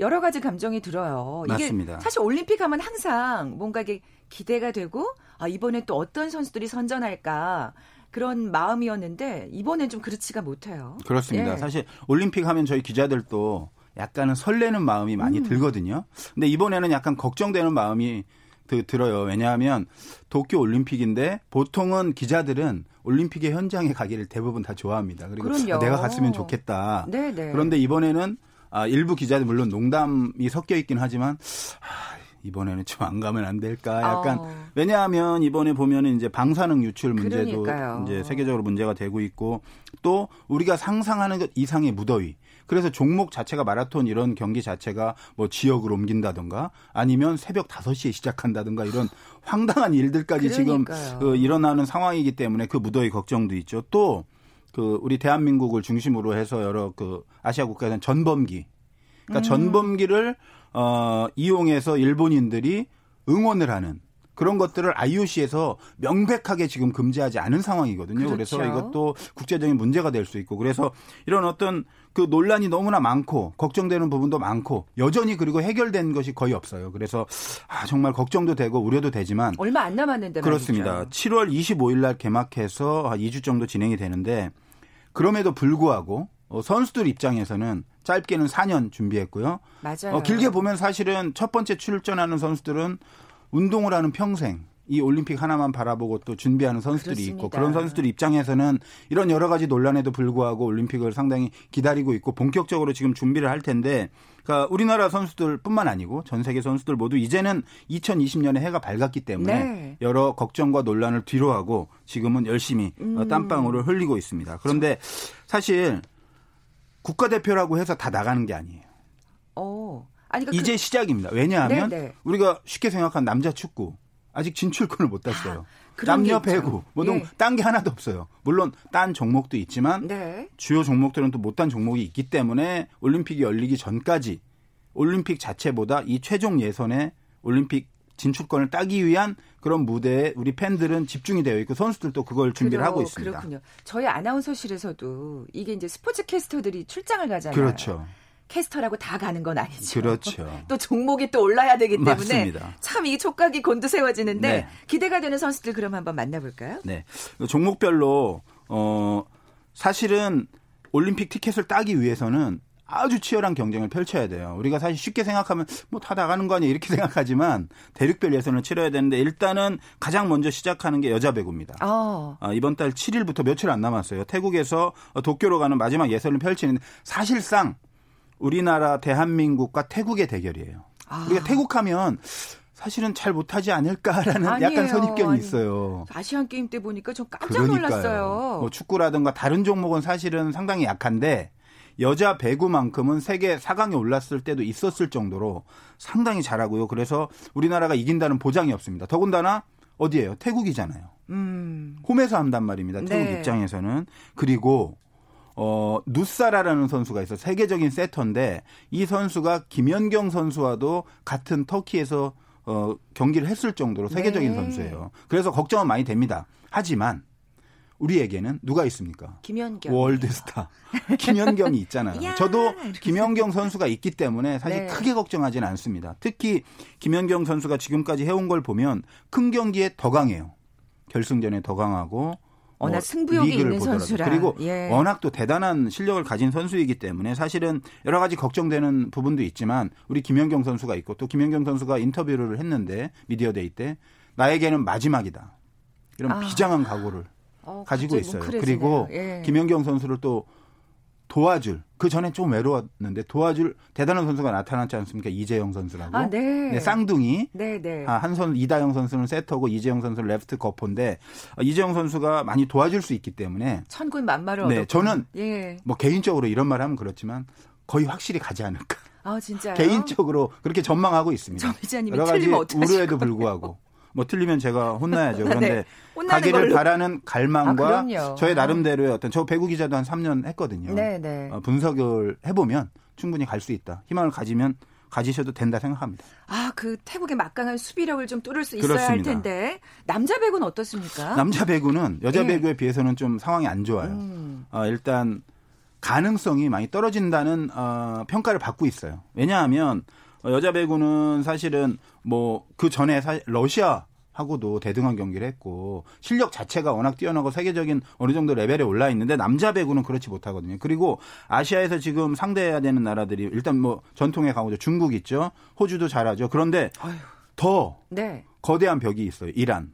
여러 0.00 0.22
가지 0.22 0.40
감정이 0.40 0.80
들어요. 0.80 1.44
맞습니다. 1.46 2.00
사실 2.00 2.20
올림픽 2.20 2.58
하면 2.62 2.80
항상 2.80 3.58
뭔가 3.58 3.82
이게 3.82 4.00
기대가 4.30 4.70
되고 4.72 5.06
아, 5.36 5.46
이번에 5.46 5.84
또 5.84 5.94
어떤 5.98 6.30
선수들이 6.30 6.68
선전할까 6.68 7.74
그런 8.10 8.50
마음이었는데 8.50 9.50
이번엔 9.52 9.90
좀 9.90 10.00
그렇지가 10.00 10.40
못해요. 10.40 10.96
그렇습니다. 11.06 11.52
예. 11.52 11.56
사실 11.58 11.84
올림픽 12.08 12.46
하면 12.46 12.64
저희 12.64 12.80
기자들도 12.80 13.68
약간은 13.98 14.34
설레는 14.34 14.80
마음이 14.80 15.16
많이 15.16 15.40
음. 15.40 15.42
들거든요. 15.42 16.06
근데 16.32 16.46
이번에는 16.46 16.90
약간 16.92 17.14
걱정되는 17.14 17.74
마음이 17.74 18.22
드- 18.22 18.36
들어요. 18.66 19.20
왜냐하면 19.22 19.86
도쿄 20.28 20.58
올림픽인데 20.58 21.40
보통은 21.50 22.12
기자들은 22.14 22.84
올림픽의 23.04 23.52
현장에 23.52 23.92
가기를 23.92 24.26
대부분 24.26 24.62
다 24.62 24.74
좋아합니다. 24.74 25.28
그리고 25.28 25.44
그럼요. 25.48 25.78
내가 25.78 25.96
갔으면 25.96 26.32
좋겠다. 26.32 27.06
네, 27.08 27.32
네. 27.32 27.52
그런데 27.52 27.78
이번에는 27.78 28.36
아, 28.70 28.86
일부 28.86 29.14
기자들 29.14 29.46
물론 29.46 29.68
농담이 29.68 30.48
섞여 30.50 30.74
있긴 30.76 30.98
하지만 30.98 31.38
아, 31.80 32.16
이번에는 32.42 32.84
좀 32.84 33.06
안 33.06 33.20
가면 33.20 33.44
안 33.44 33.60
될까 33.60 34.02
약간 34.02 34.38
어. 34.38 34.66
왜냐하면 34.74 35.42
이번에 35.42 35.72
보면은 35.72 36.16
이제 36.16 36.28
방사능 36.28 36.82
유출 36.84 37.14
문제도 37.14 37.62
그러니까요. 37.62 38.04
이제 38.04 38.22
세계적으로 38.24 38.62
문제가 38.62 38.94
되고 38.94 39.20
있고 39.20 39.62
또 40.02 40.28
우리가 40.48 40.76
상상하는 40.76 41.38
것 41.38 41.50
이상의 41.54 41.92
무더위. 41.92 42.36
그래서 42.66 42.90
종목 42.90 43.30
자체가 43.30 43.64
마라톤 43.64 44.06
이런 44.06 44.34
경기 44.34 44.62
자체가 44.62 45.14
뭐 45.36 45.48
지역을 45.48 45.92
옮긴다던가 45.92 46.70
아니면 46.92 47.36
새벽 47.36 47.68
5시에 47.68 48.12
시작한다던가 48.12 48.84
이런 48.84 49.08
황당한 49.42 49.94
일들까지 49.94 50.50
지금 50.50 50.84
그러니까요. 50.84 51.18
그 51.18 51.36
일어나는 51.36 51.86
상황이기 51.86 52.36
때문에 52.36 52.66
그 52.66 52.76
무더위 52.76 53.10
걱정도 53.10 53.54
있죠. 53.56 53.82
또 53.90 54.24
그 54.76 54.98
우리 55.00 55.16
대한민국을 55.16 55.80
중심으로 55.80 56.36
해서 56.36 56.62
여러 56.62 56.92
그 56.94 57.24
아시아 57.42 57.64
국가에서는 57.64 58.02
전범기. 58.02 58.66
그러니까 59.24 59.48
전범기를 59.48 60.36
어 60.74 61.28
이용해서 61.34 61.96
일본인들이 61.96 62.86
응원을 63.26 63.70
하는 63.70 64.02
그런 64.36 64.58
것들을 64.58 64.92
IOC에서 64.96 65.76
명백하게 65.96 66.68
지금 66.68 66.92
금지하지 66.92 67.40
않은 67.40 67.62
상황이거든요. 67.62 68.30
그래서 68.30 68.56
그렇죠. 68.58 68.78
이것도 68.78 69.16
국제적인 69.34 69.76
문제가 69.76 70.12
될 70.12 70.26
수 70.26 70.38
있고 70.38 70.56
그래서 70.56 70.90
이런 71.26 71.44
어떤 71.44 71.84
그 72.12 72.26
논란이 72.28 72.68
너무나 72.68 72.98
많고 73.00 73.52
걱정되는 73.56 74.10
부분도 74.10 74.38
많고 74.38 74.86
여전히 74.98 75.36
그리고 75.36 75.62
해결된 75.62 76.12
것이 76.12 76.32
거의 76.34 76.52
없어요. 76.52 76.90
그래서 76.92 77.26
아 77.68 77.86
정말 77.86 78.12
걱정도 78.12 78.54
되고 78.54 78.78
우려도 78.80 79.10
되지만 79.10 79.54
얼마 79.58 79.82
안 79.82 79.94
남았는데 79.96 80.40
그렇습니다. 80.40 80.92
말이죠. 80.94 81.10
7월 81.10 81.50
25일 81.50 81.98
날 81.98 82.18
개막해서 82.18 83.08
한 83.08 83.18
2주 83.20 83.42
정도 83.42 83.66
진행이 83.66 83.96
되는데 83.96 84.50
그럼에도 85.12 85.52
불구하고 85.52 86.28
어, 86.48 86.62
선수들 86.62 87.06
입장에서는 87.08 87.84
짧게는 88.04 88.46
4년 88.46 88.92
준비했고요. 88.92 89.58
맞아요. 89.80 90.14
어, 90.16 90.22
길게 90.22 90.50
보면 90.50 90.76
사실은 90.76 91.34
첫 91.34 91.50
번째 91.50 91.76
출전하는 91.76 92.38
선수들은 92.38 92.98
운동을 93.56 93.94
하는 93.94 94.12
평생 94.12 94.66
이 94.88 95.00
올림픽 95.00 95.42
하나만 95.42 95.72
바라보고 95.72 96.18
또 96.18 96.36
준비하는 96.36 96.80
선수들이 96.80 97.24
있고 97.24 97.48
그렇습니다. 97.48 97.58
그런 97.58 97.72
선수들 97.72 98.06
입장에서는 98.06 98.78
이런 99.08 99.30
여러 99.30 99.48
가지 99.48 99.66
논란에도 99.66 100.12
불구하고 100.12 100.64
올림픽을 100.64 101.12
상당히 101.12 101.50
기다리고 101.72 102.14
있고 102.14 102.32
본격적으로 102.32 102.92
지금 102.92 103.12
준비를 103.12 103.50
할 103.50 103.60
텐데 103.60 104.10
그러니까 104.44 104.68
우리나라 104.72 105.08
선수들뿐만 105.08 105.88
아니고 105.88 106.22
전 106.24 106.44
세계 106.44 106.60
선수들 106.62 106.94
모두 106.94 107.16
이제는 107.16 107.62
2020년에 107.90 108.58
해가 108.58 108.78
밝았기 108.78 109.22
때문에 109.22 109.64
네. 109.64 109.96
여러 110.02 110.34
걱정과 110.36 110.82
논란을 110.82 111.24
뒤로하고 111.24 111.88
지금은 112.04 112.46
열심히 112.46 112.92
어, 113.00 113.02
음. 113.02 113.28
땀방울을 113.28 113.88
흘리고 113.88 114.16
있습니다. 114.16 114.58
그런데 114.58 114.98
사실 115.46 116.00
국가대표라고 117.02 117.78
해서 117.78 117.96
다 117.96 118.10
나가는 118.10 118.46
게 118.46 118.54
아니에요. 118.54 118.85
어. 120.36 120.38
아니 120.38 120.44
그러니까 120.44 120.62
이제 120.62 120.76
시작입니다. 120.76 121.30
왜냐하면 121.32 121.88
네, 121.88 121.98
네. 122.02 122.12
우리가 122.24 122.60
쉽게 122.64 122.90
생각한 122.90 123.24
남자 123.24 123.52
축구 123.52 123.96
아직 124.32 124.54
진출권을 124.54 125.08
못 125.08 125.22
땄어요. 125.22 125.64
게 125.98 126.04
남녀. 126.06 126.42
배구 126.42 126.82
뭐든 126.92 127.14
예. 127.20 127.24
딴게 127.38 127.62
하나도 127.62 127.90
없어요. 127.90 128.28
물론 128.42 128.72
딴 128.92 129.14
종목도 129.14 129.56
있지만 129.56 130.02
그, 130.02 130.12
네. 130.12 130.48
주요 130.58 130.82
종목들은 130.82 131.30
또 131.30 131.38
못한 131.38 131.70
종목이 131.70 132.02
있기 132.02 132.28
때문에 132.28 132.88
올림픽이 133.00 133.42
열리기 133.42 133.78
전까지 133.78 134.40
올림픽 134.92 135.40
자체보다 135.40 136.02
이 136.06 136.20
최종 136.20 136.60
예선에 136.60 137.12
올림픽 137.42 137.88
진출권을 138.18 138.70
따기 138.70 139.06
위한 139.06 139.36
그런 139.60 139.84
무대에 139.86 140.32
우리 140.36 140.54
팬들은 140.54 141.06
집중이 141.06 141.42
되어 141.42 141.58
있고 141.60 141.74
선수들도 141.74 142.24
그걸 142.24 142.52
준비를 142.52 142.82
그러- 142.82 142.90
하고 142.90 143.02
있습니다. 143.02 143.30
그렇군요. 143.30 143.60
저희 143.84 144.06
아나운서실에서도 144.06 145.46
이게 145.52 145.72
이제 145.72 145.88
스포츠 145.88 146.24
캐스터들이 146.24 146.84
출장을 146.86 147.26
가잖아요. 147.28 147.54
그렇죠. 147.58 148.06
캐스터라고 148.48 148.96
다 148.96 149.18
가는 149.18 149.42
건 149.42 149.58
아니죠. 149.58 150.00
그렇죠. 150.00 150.62
또 150.68 150.76
종목이 150.76 151.30
또 151.30 151.42
올라야 151.42 151.76
되기 151.78 151.96
때문에 151.96 152.14
맞습니다. 152.14 152.74
참이 152.80 153.18
촉각이 153.18 153.62
곤두세워지는데 153.62 154.48
네. 154.48 154.68
기대가 154.86 155.20
되는 155.20 155.36
선수들 155.38 155.72
그럼 155.72 155.94
한번 155.94 156.14
만나볼까요? 156.16 156.80
네. 156.84 157.04
종목별로 157.48 158.42
어 158.68 159.24
사실은 159.74 160.46
올림픽 160.92 161.28
티켓을 161.28 161.64
따기 161.64 162.00
위해서는 162.00 162.60
아주 162.88 163.18
치열한 163.18 163.54
경쟁을 163.54 163.88
펼쳐야 163.88 164.28
돼요. 164.28 164.54
우리가 164.58 164.78
사실 164.78 164.96
쉽게 164.96 165.24
생각하면 165.24 165.66
뭐 165.90 166.00
다 166.00 166.14
나가는 166.14 166.46
거 166.46 166.54
아니야 166.54 166.70
이렇게 166.70 166.86
생각하지만 166.94 167.68
대륙별 167.94 168.32
예선을 168.32 168.62
치러야 168.62 168.90
되는데 168.90 169.18
일단은 169.18 169.78
가장 169.98 170.28
먼저 170.28 170.52
시작하는 170.52 171.00
게 171.00 171.10
여자 171.10 171.32
배구입니다. 171.32 171.74
어. 171.82 172.36
아, 172.40 172.52
이번 172.52 172.76
달 172.76 172.92
7일부터 172.92 173.44
며칠 173.44 173.70
안 173.70 173.80
남았어요. 173.80 174.22
태국에서 174.24 174.92
도쿄로 175.24 175.58
가는 175.58 175.76
마지막 175.78 176.12
예선을 176.12 176.38
펼치는데 176.38 176.80
사실상 177.02 177.74
우리나라 178.38 179.00
대한민국과 179.00 179.88
태국의 179.88 180.26
대결이에요. 180.26 180.84
아. 181.08 181.26
우리가 181.28 181.44
태국하면 181.44 182.18
사실은 182.74 183.14
잘 183.14 183.32
못하지 183.32 183.72
않을까라는 183.72 184.46
아니에요. 184.46 184.70
약간 184.70 184.88
선입견이 184.88 185.30
아니, 185.30 185.38
있어요. 185.40 186.04
아시안 186.12 186.46
게임 186.46 186.68
때 186.68 186.78
보니까 186.78 187.12
좀 187.14 187.26
깜짝 187.30 187.48
그러니까요. 187.48 187.80
놀랐어요. 187.88 188.58
뭐 188.60 188.70
축구라든가 188.70 189.32
다른 189.32 189.64
종목은 189.64 190.02
사실은 190.02 190.52
상당히 190.52 190.84
약한데 190.84 191.50
여자 192.00 192.36
배구만큼은 192.36 193.20
세계 193.20 193.56
4강에 193.56 193.98
올랐을 193.98 194.42
때도 194.44 194.62
있었을 194.62 195.08
정도로 195.08 195.64
상당히 195.96 196.42
잘하고요. 196.42 196.86
그래서 196.88 197.28
우리나라가 197.54 197.94
이긴다는 197.94 198.38
보장이 198.38 198.72
없습니다. 198.74 199.06
더군다나 199.06 199.62
어디예요? 199.96 200.34
태국이잖아요. 200.34 201.02
음. 201.30 201.96
홈에서 202.06 202.36
한단 202.36 202.64
말입니다. 202.64 203.00
태국 203.00 203.24
네. 203.24 203.38
입장에서는. 203.38 204.06
그리고 204.34 204.98
어 205.56 206.00
누사라라는 206.06 206.86
선수가 206.86 207.22
있어 207.22 207.36
세계적인 207.36 207.90
세터인데 207.90 208.62
이 208.90 209.06
선수가 209.06 209.64
김연경 209.70 210.30
선수와도 210.30 211.04
같은 211.24 211.64
터키에서 211.64 212.34
어 212.66 212.94
경기를 213.14 213.48
했을 213.48 213.72
정도로 213.72 214.08
세계적인 214.08 214.50
네. 214.50 214.54
선수예요. 214.54 215.10
그래서 215.28 215.50
걱정은 215.50 215.86
많이 215.86 216.04
됩니다. 216.04 216.46
하지만 216.70 217.22
우리에게는 217.98 218.60
누가 218.62 218.84
있습니까? 218.86 219.38
김연경. 219.42 219.94
월드스타 219.94 220.68
김연경이 221.18 221.78
있잖아요. 221.80 222.20
이야, 222.20 222.34
저도 222.34 222.74
김연경 223.00 223.52
선수가 223.52 223.86
있기 223.86 224.10
때문에 224.10 224.58
사실 224.58 224.80
네. 224.80 224.86
크게 224.86 225.14
걱정하지는 225.14 225.66
않습니다. 225.68 226.16
특히 226.20 226.62
김연경 227.00 227.46
선수가 227.46 227.78
지금까지 227.78 228.26
해온 228.26 228.48
걸 228.48 228.62
보면 228.62 229.02
큰 229.30 229.50
경기에 229.50 229.94
더 229.96 230.10
강해요. 230.10 230.52
결승전에 231.08 231.62
더 231.62 231.74
강하고 231.74 232.34
워낙 232.78 232.96
뭐 232.96 233.00
승부욕이 233.00 233.54
있는 233.54 233.78
보더라도. 233.78 233.98
선수라. 233.98 234.28
그리고 234.28 234.56
예. 234.60 234.88
워낙 234.90 235.20
또 235.20 235.30
대단한 235.30 235.88
실력을 235.88 236.22
가진 236.24 236.50
선수이기 236.50 236.96
때문에 236.98 237.34
사실은 237.34 237.80
여러 238.04 238.20
가지 238.20 238.36
걱정되는 238.36 239.10
부분도 239.10 239.42
있지만 239.44 239.90
우리 240.08 240.20
김연경 240.20 240.62
선수가 240.62 240.94
있고 240.96 241.14
또 241.14 241.26
김연경 241.26 241.64
선수가 241.64 241.98
인터뷰를 241.98 242.58
했는데 242.58 243.10
미디어 243.26 243.52
데이 243.52 243.70
때 243.70 243.96
나에게는 244.34 244.84
마지막이다. 244.84 245.52
이런 246.18 246.32
아. 246.32 246.40
비장한 246.40 246.84
각오를 246.84 247.24
어, 247.62 247.84
가지고 247.86 248.16
있어요. 248.16 248.42
뭉클해지네요. 248.42 248.60
그리고 248.60 249.08
예. 249.10 249.42
김연경 249.44 249.82
선수를 249.82 250.18
또 250.20 250.44
도와줄 251.28 251.82
그 251.98 252.08
전에 252.08 252.30
좀 252.32 252.52
외로웠는데 252.52 253.22
도와줄 253.28 253.74
대단한 253.94 254.26
선수가 254.26 254.50
나타났지 254.50 254.96
않습니까? 254.96 255.30
이재영 255.30 255.72
선수라고. 255.72 256.16
아, 256.16 256.28
네. 256.28 256.78
쌍둥이. 256.78 257.48
네, 257.52 257.80
네. 257.80 258.04
아, 258.06 258.18
한선 258.18 258.56
이다영 258.56 258.92
선수는 258.92 259.26
세터고 259.26 259.68
이재영 259.68 260.02
선수는 260.02 260.28
레프트 260.28 260.58
거포인데 260.58 261.18
어, 261.58 261.62
이재영 261.62 261.94
선수가 261.94 262.44
많이 262.44 262.66
도와줄 262.66 263.02
수 263.02 263.14
있기 263.14 263.30
때문에 263.30 263.84
천군 263.88 264.24
만마를 264.24 264.68
네, 264.68 264.76
얻었고. 264.76 264.86
저는 264.86 265.26
예. 265.36 265.78
뭐 265.84 265.96
개인적으로 265.96 266.46
이런 266.46 266.66
말 266.66 266.82
하면 266.82 266.96
그렇지만 266.96 267.46
거의 267.86 268.04
확실히 268.06 268.40
가지 268.40 268.62
않을까. 268.62 268.98
아, 269.22 269.40
진짜요? 269.40 269.74
개인적으로 269.74 270.52
그렇게 270.62 270.82
전망하고 270.82 271.32
있습니다. 271.32 271.66
정 271.66 271.74
기자님이 271.80 272.16
여러 272.16 272.26
가지 272.26 272.46
우려에도 272.46 273.18
불구하고 273.18 273.78
뭐 274.16 274.26
틀리면 274.26 274.58
제가 274.58 274.92
혼나야죠. 274.94 275.44
그런데 275.44 275.84
네, 276.18 276.26
가기를 276.26 276.60
걸로. 276.60 276.74
바라는 276.74 277.20
갈망과 277.26 278.06
아. 278.18 278.34
저의 278.36 278.54
나름대로의 278.54 279.10
어떤 279.12 279.30
저 279.30 279.44
배구 279.44 279.66
기자도 279.66 279.94
한 279.94 280.04
3년 280.04 280.46
했거든요. 280.46 280.94
네, 280.94 281.18
네. 281.20 281.50
어, 281.52 281.60
분석을 281.60 282.38
해보면 282.46 282.90
충분히 283.16 283.44
갈 283.44 283.60
수 283.60 283.72
있다. 283.72 284.02
희망을 284.08 284.30
가지면 284.30 284.74
가지셔도 285.10 285.52
된다 285.52 285.78
생각합니다. 285.78 286.24
아, 286.46 286.72
그 286.74 286.96
태국의 287.04 287.36
막강한 287.36 287.76
수비력을 287.78 288.26
좀 288.26 288.40
뚫을 288.40 288.64
수 288.64 288.76
있어야 288.76 288.88
그렇습니다. 288.88 289.12
할 289.12 289.22
텐데 289.22 289.80
남자 290.06 290.38
배구는 290.38 290.66
어떻습니까? 290.66 291.34
남자 291.36 291.64
배구는 291.64 292.20
여자 292.22 292.42
예. 292.42 292.46
배구에 292.46 292.74
비해서는 292.76 293.16
좀 293.16 293.38
상황이 293.38 293.66
안 293.66 293.84
좋아요. 293.84 294.08
음. 294.10 294.66
어, 294.70 294.86
일단 294.86 295.42
가능성이 296.00 296.68
많이 296.68 296.90
떨어진다는 296.90 297.70
어, 297.74 298.24
평가를 298.28 298.58
받고 298.58 298.86
있어요. 298.86 299.20
왜냐하면 299.34 299.98
어, 299.98 300.02
여자 300.52 300.72
배구는 300.72 301.42
사실은 301.42 301.98
뭐 302.22 302.64
그 302.76 302.90
전에 302.90 303.20
사- 303.20 303.38
러시아 303.46 304.04
하고도 304.32 304.80
대등한 304.80 305.16
경기를 305.16 305.46
했고 305.46 306.04
실력 306.20 306.52
자체가 306.52 306.92
워낙 306.92 307.16
뛰어나고 307.16 307.50
세계적인 307.50 308.02
어느 308.18 308.32
정도 308.34 308.54
레벨에 308.54 308.82
올라 308.82 309.08
있는데 309.08 309.34
남자 309.36 309.72
배구는 309.72 310.02
그렇지 310.02 310.28
못하거든요. 310.28 310.76
그리고 310.78 311.18
아시아에서 311.48 311.98
지금 311.98 312.34
상대해야 312.34 312.80
되는 312.80 313.02
나라들이 313.02 313.44
일단 313.44 313.80
뭐 313.80 314.02
전통의 314.14 314.52
강호죠. 314.52 314.76
중국 314.76 315.14
있죠. 315.14 315.52
호주도 315.80 316.06
잘하죠. 316.08 316.48
그런데. 316.50 316.90
더 317.56 317.98
네. 318.10 318.44
거대한 318.60 318.98
벽이 318.98 319.24
있어요. 319.24 319.50
이란. 319.54 319.90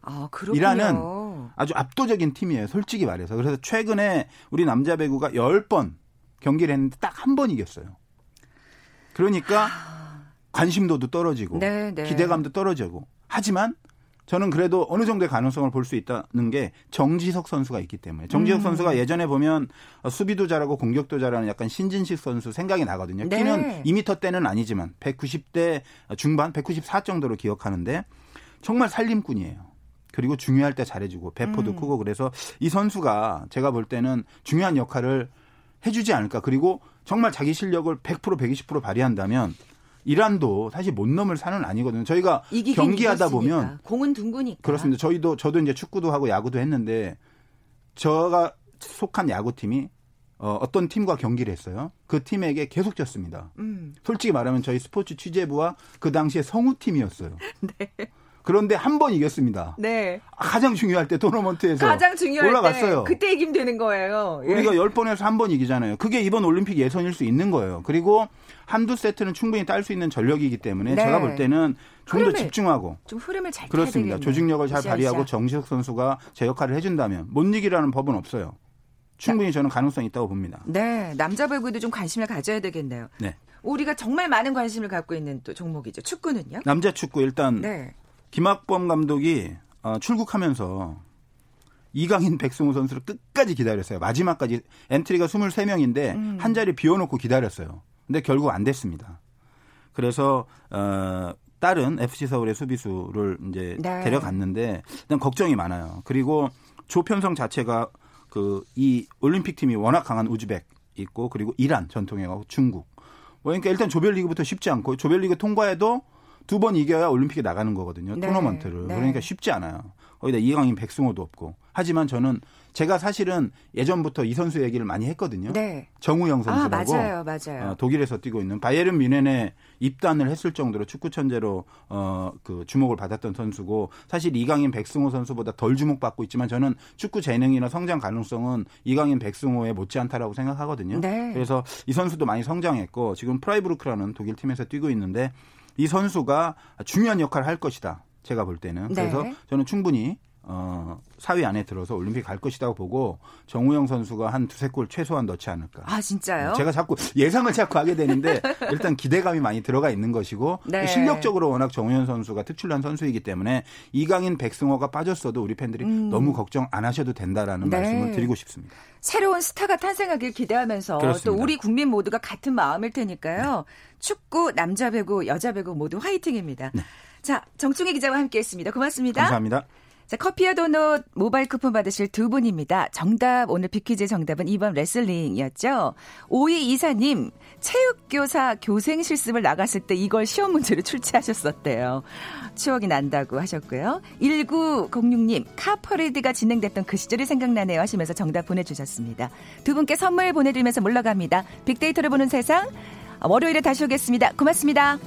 아, 0.00 0.28
그렇군요. 0.30 0.56
이란은 0.58 1.50
아주 1.56 1.74
압도적인 1.76 2.32
팀이에요. 2.32 2.66
솔직히 2.66 3.04
말해서. 3.04 3.36
그래서 3.36 3.58
최근에 3.60 4.28
우리 4.50 4.64
남자 4.64 4.96
배구가 4.96 5.32
10번 5.32 5.92
경기를 6.40 6.72
했는데 6.72 6.96
딱 7.00 7.12
한 7.26 7.34
번 7.36 7.50
이겼어요. 7.50 7.96
그러니까 9.14 9.68
관심도도 10.52 11.08
떨어지고 11.08 11.58
네, 11.58 11.92
네. 11.94 12.04
기대감도 12.04 12.50
떨어지고 12.50 13.06
하지만 13.28 13.74
저는 14.26 14.48
그래도 14.50 14.86
어느 14.88 15.04
정도의 15.04 15.28
가능성을 15.28 15.70
볼 15.70 15.84
수 15.84 15.96
있다는 15.96 16.50
게 16.50 16.72
정지석 16.90 17.46
선수가 17.46 17.80
있기 17.80 17.98
때문에 17.98 18.26
정지석 18.28 18.60
음. 18.60 18.62
선수가 18.62 18.96
예전에 18.96 19.26
보면 19.26 19.68
수비도 20.10 20.46
잘하고 20.46 20.76
공격도 20.78 21.18
잘하는 21.18 21.46
약간 21.46 21.68
신진식 21.68 22.18
선수 22.18 22.50
생각이 22.52 22.84
나거든요. 22.86 23.28
네. 23.28 23.36
키는 23.36 23.82
2m 23.84 24.20
대는 24.20 24.46
아니지만 24.46 24.94
190대 25.00 25.82
중반, 26.16 26.52
194 26.52 27.02
정도로 27.02 27.36
기억하는데 27.36 28.04
정말 28.62 28.88
살림꾼이에요. 28.88 29.74
그리고 30.12 30.36
중요할 30.36 30.72
때 30.74 30.84
잘해주고 30.84 31.32
배포도 31.32 31.72
음. 31.72 31.76
크고 31.76 31.98
그래서 31.98 32.30
이 32.60 32.70
선수가 32.70 33.46
제가 33.50 33.72
볼 33.72 33.84
때는 33.84 34.24
중요한 34.42 34.76
역할을 34.78 35.28
해주지 35.84 36.14
않을까. 36.14 36.40
그리고 36.40 36.80
정말 37.04 37.32
자기 37.32 37.52
실력을 37.54 37.94
100% 37.96 38.38
120% 38.38 38.80
발휘한다면 38.82 39.54
이란도 40.04 40.70
사실 40.70 40.92
못 40.92 41.08
넘을 41.08 41.36
산은 41.36 41.64
아니거든요. 41.64 42.04
저희가 42.04 42.42
경기하다 42.74 43.26
이겼으니까. 43.26 43.28
보면 43.28 43.78
공은 43.82 44.12
둥그니까. 44.12 44.58
그렇습니다. 44.62 44.98
저희도 45.00 45.36
저도 45.36 45.58
이제 45.60 45.72
축구도 45.74 46.12
하고 46.12 46.28
야구도 46.28 46.58
했는데 46.58 47.16
저가 47.94 48.54
속한 48.80 49.30
야구팀이 49.30 49.88
어, 50.38 50.58
어떤 50.60 50.88
팀과 50.88 51.16
경기를 51.16 51.52
했어요. 51.52 51.92
그 52.06 52.22
팀에게 52.22 52.66
계속 52.68 52.96
졌습니다. 52.96 53.50
음. 53.58 53.94
솔직히 54.02 54.32
말하면 54.32 54.62
저희 54.62 54.78
스포츠 54.78 55.16
취재부와 55.16 55.76
그 56.00 56.12
당시에 56.12 56.42
성우팀이었어요. 56.42 57.38
네. 57.78 57.92
그런데 58.44 58.74
한 58.74 58.98
번 58.98 59.12
이겼습니다. 59.14 59.74
네. 59.78 60.20
가장 60.38 60.74
중요할 60.74 61.08
때 61.08 61.16
토너먼트에서 61.16 61.84
가장 61.86 62.14
중요할 62.14 62.48
올라갔어요. 62.50 63.02
때 63.04 63.12
그때 63.12 63.32
이기면 63.32 63.52
되는 63.54 63.78
거예요. 63.78 64.42
예. 64.46 64.52
우리가 64.52 64.72
10번에서 64.72 65.20
한 65.20 65.38
번 65.38 65.50
이기잖아요. 65.50 65.96
그게 65.96 66.20
이번 66.20 66.44
올림픽 66.44 66.76
예선일 66.78 67.12
수 67.14 67.24
있는 67.24 67.50
거예요. 67.50 67.82
그리고 67.84 68.28
한두 68.66 68.96
세트는 68.96 69.32
충분히 69.34 69.64
딸 69.64 69.82
수 69.82 69.92
있는 69.92 70.10
전력이기 70.10 70.58
때문에 70.58 70.94
네. 70.94 71.02
제가 71.04 71.18
볼 71.20 71.34
때는 71.36 71.74
좀더 72.04 72.18
흐름을 72.18 72.34
집중하고 72.34 72.98
좀 73.06 73.18
흐름을 73.18 73.50
잘 73.50 73.68
그렇습니다. 73.70 74.20
조직력을 74.20 74.68
잘 74.68 74.78
으쌰으쌰. 74.78 74.90
발휘하고 74.90 75.24
정지석 75.24 75.66
선수가 75.66 76.18
제 76.34 76.46
역할을 76.46 76.76
해준다면 76.76 77.28
못 77.30 77.42
이기라는 77.44 77.90
법은 77.90 78.14
없어요. 78.14 78.54
충분히 79.16 79.52
저는 79.52 79.70
가능성이 79.70 80.08
있다고 80.08 80.28
봅니다. 80.28 80.60
네, 80.66 81.14
남자 81.16 81.46
배구도 81.46 81.78
좀 81.78 81.90
관심을 81.90 82.26
가져야 82.26 82.60
되겠네요. 82.60 83.08
네. 83.20 83.36
우리가 83.62 83.94
정말 83.94 84.28
많은 84.28 84.52
관심을 84.52 84.88
갖고 84.88 85.14
있는 85.14 85.40
또 85.44 85.54
종목이죠. 85.54 86.02
축구는요? 86.02 86.60
남자 86.66 86.92
축구 86.92 87.22
일단 87.22 87.62
네. 87.62 87.94
김학범 88.34 88.88
감독이 88.88 89.54
어, 89.82 90.00
출국하면서 90.00 90.96
이강인 91.92 92.36
백승호 92.36 92.72
선수를 92.72 93.04
끝까지 93.04 93.54
기다렸어요. 93.54 94.00
마지막까지 94.00 94.60
엔트리가 94.90 95.26
23명인데 95.26 96.14
음. 96.16 96.38
한 96.40 96.52
자리 96.52 96.74
비워놓고 96.74 97.16
기다렸어요. 97.16 97.82
근데 98.08 98.20
결국 98.22 98.50
안 98.50 98.64
됐습니다. 98.64 99.20
그래서 99.92 100.46
어, 100.70 101.32
다른 101.60 102.00
FC 102.00 102.26
서울의 102.26 102.56
수비수를 102.56 103.38
이제 103.50 103.76
네. 103.78 104.02
데려갔는데 104.02 104.82
일단 105.02 105.20
걱정이 105.20 105.54
많아요. 105.54 106.02
그리고 106.04 106.48
조편성 106.88 107.36
자체가 107.36 107.90
그 108.30 108.64
이 108.74 109.06
올림픽 109.20 109.54
팀이 109.54 109.76
워낙 109.76 110.02
강한 110.02 110.26
우즈벡 110.26 110.64
있고 110.96 111.28
그리고 111.28 111.54
이란 111.56 111.88
전통의 111.88 112.26
강호 112.26 112.42
중국. 112.48 112.88
뭐 113.42 113.52
그러니까 113.52 113.70
일단 113.70 113.88
조별리그부터 113.88 114.42
쉽지 114.42 114.70
않고 114.70 114.96
조별리그 114.96 115.38
통과해도 115.38 116.02
두 116.46 116.58
번 116.58 116.76
이겨야 116.76 117.08
올림픽에 117.08 117.42
나가는 117.42 117.72
거거든요. 117.74 118.16
네. 118.16 118.26
토너먼트를. 118.26 118.86
네. 118.88 118.94
그러니까 118.94 119.20
쉽지 119.20 119.50
않아요. 119.50 119.80
거기다 120.20 120.38
이강인 120.38 120.74
백승호도 120.74 121.20
없고. 121.20 121.54
하지만 121.72 122.06
저는 122.06 122.40
제가 122.72 122.98
사실은 122.98 123.50
예전부터 123.74 124.24
이 124.24 124.32
선수 124.34 124.62
얘기를 124.62 124.84
많이 124.86 125.06
했거든요. 125.06 125.52
네. 125.52 125.88
정우영 126.00 126.40
아, 126.40 126.70
선수라고 126.70 126.92
맞아요. 126.92 127.24
맞아요. 127.24 127.70
어, 127.70 127.74
독일에서 127.76 128.18
뛰고 128.18 128.40
있는 128.40 128.58
바이에른 128.60 128.96
뮌헨에 128.98 129.52
입단을 129.80 130.28
했을 130.30 130.52
정도로 130.52 130.84
축구 130.86 131.10
천재로 131.10 131.64
어, 131.88 132.32
그 132.42 132.64
주목을 132.66 132.96
받았던 132.96 133.34
선수고 133.34 133.90
사실 134.08 134.34
이강인 134.36 134.70
백승호 134.70 135.10
선수보다 135.10 135.52
덜 135.52 135.76
주목받고 135.76 136.24
있지만 136.24 136.48
저는 136.48 136.74
축구 136.96 137.20
재능이나 137.20 137.68
성장 137.68 137.98
가능성은 138.00 138.64
이강인 138.84 139.18
백승호에 139.18 139.72
못지않다라고 139.72 140.32
생각하거든요. 140.34 141.00
네. 141.00 141.32
그래서 141.32 141.62
이 141.86 141.92
선수도 141.92 142.24
많이 142.26 142.42
성장했고 142.42 143.14
지금 143.14 143.40
프라이부르크라는 143.40 144.14
독일 144.14 144.34
팀에서 144.36 144.64
뛰고 144.64 144.90
있는데 144.90 145.32
이 145.76 145.86
선수가 145.86 146.54
중요한 146.84 147.20
역할을 147.20 147.46
할 147.46 147.56
것이다. 147.56 148.04
제가 148.22 148.44
볼 148.44 148.56
때는 148.58 148.88
네. 148.88 148.94
그래서 148.94 149.24
저는 149.48 149.66
충분히 149.66 150.18
어, 150.46 151.00
4위 151.18 151.44
안에 151.44 151.64
들어서 151.64 151.94
올림픽 151.94 152.22
갈 152.22 152.38
것이라고 152.38 152.74
보고 152.74 153.18
정우영 153.46 153.86
선수가 153.86 154.28
한 154.30 154.46
두세 154.46 154.68
골 154.68 154.88
최소한 154.88 155.24
넣지 155.26 155.48
않을까. 155.48 155.82
아, 155.86 156.00
진짜요? 156.00 156.52
제가 156.54 156.70
자꾸 156.70 156.96
예상을 157.16 157.50
자꾸 157.52 157.78
하게 157.78 157.96
되는데 157.96 158.40
일단 158.70 158.94
기대감이 158.94 159.40
많이 159.40 159.62
들어가 159.62 159.90
있는 159.90 160.12
것이고 160.12 160.60
네. 160.66 160.86
실력적으로 160.86 161.48
워낙 161.48 161.72
정우현 161.72 162.06
선수가 162.06 162.42
특출난 162.42 162.82
선수이기 162.82 163.20
때문에 163.20 163.64
이강인 163.92 164.36
백승호가 164.36 164.90
빠졌어도 164.90 165.42
우리 165.42 165.54
팬들이 165.54 165.84
너무 165.84 166.32
걱정 166.32 166.68
안 166.70 166.84
하셔도 166.84 167.14
된다라는 167.14 167.68
음. 167.68 167.70
네. 167.70 167.78
말씀을 167.78 168.12
드리고 168.12 168.34
싶습니다. 168.34 168.74
새로운 169.00 169.40
스타가 169.40 169.76
탄생하길 169.76 170.32
기대하면서 170.32 170.98
그렇습니다. 170.98 171.30
또 171.30 171.42
우리 171.42 171.56
국민 171.56 171.88
모두가 171.88 172.18
같은 172.18 172.54
마음일 172.54 172.90
테니까요. 172.92 173.64
축구, 173.98 174.52
남자 174.52 174.90
배구, 174.90 175.26
여자 175.26 175.52
배구 175.52 175.74
모두 175.74 175.98
화이팅입니다. 175.98 176.72
자, 177.22 177.42
정충희 177.56 177.94
기자와 177.94 178.18
함께했습니다. 178.18 178.70
고맙습니다. 178.70 179.22
네. 179.22 179.24
감사합니다. 179.24 179.66
자, 180.06 180.16
커피와 180.16 180.54
도넛 180.54 181.04
모바일 181.14 181.48
쿠폰 181.48 181.72
받으실 181.72 182.08
두 182.08 182.28
분입니다. 182.28 182.88
정답, 182.92 183.50
오늘 183.50 183.68
비퀴즈 183.68 184.06
정답은 184.06 184.46
2번 184.46 184.74
레슬링이었죠. 184.74 185.94
5224님, 186.28 187.30
체육교사 187.60 188.56
교생 188.60 189.02
실습을 189.02 189.40
나갔을 189.42 189.80
때 189.80 189.94
이걸 189.94 190.26
시험 190.26 190.52
문제로 190.52 190.82
출제하셨었대요. 190.82 192.02
추억이 192.54 192.86
난다고 192.86 193.40
하셨고요. 193.40 194.02
1906님, 194.20 195.46
카퍼레이드가 195.56 196.32
진행됐던 196.32 196.84
그 196.84 196.96
시절이 196.96 197.24
생각나네요 197.24 197.80
하시면서 197.80 198.12
정답 198.12 198.46
보내주셨습니다. 198.46 199.30
두 199.64 199.74
분께 199.74 199.96
선물 199.96 200.32
보내드리면서 200.32 200.82
물러갑니다. 200.82 201.44
빅데이터를 201.64 202.10
보는 202.10 202.28
세상, 202.28 202.68
월요일에 203.20 203.62
다시 203.62 203.84
오겠습니다. 203.84 204.32
고맙습니다. 204.36 204.98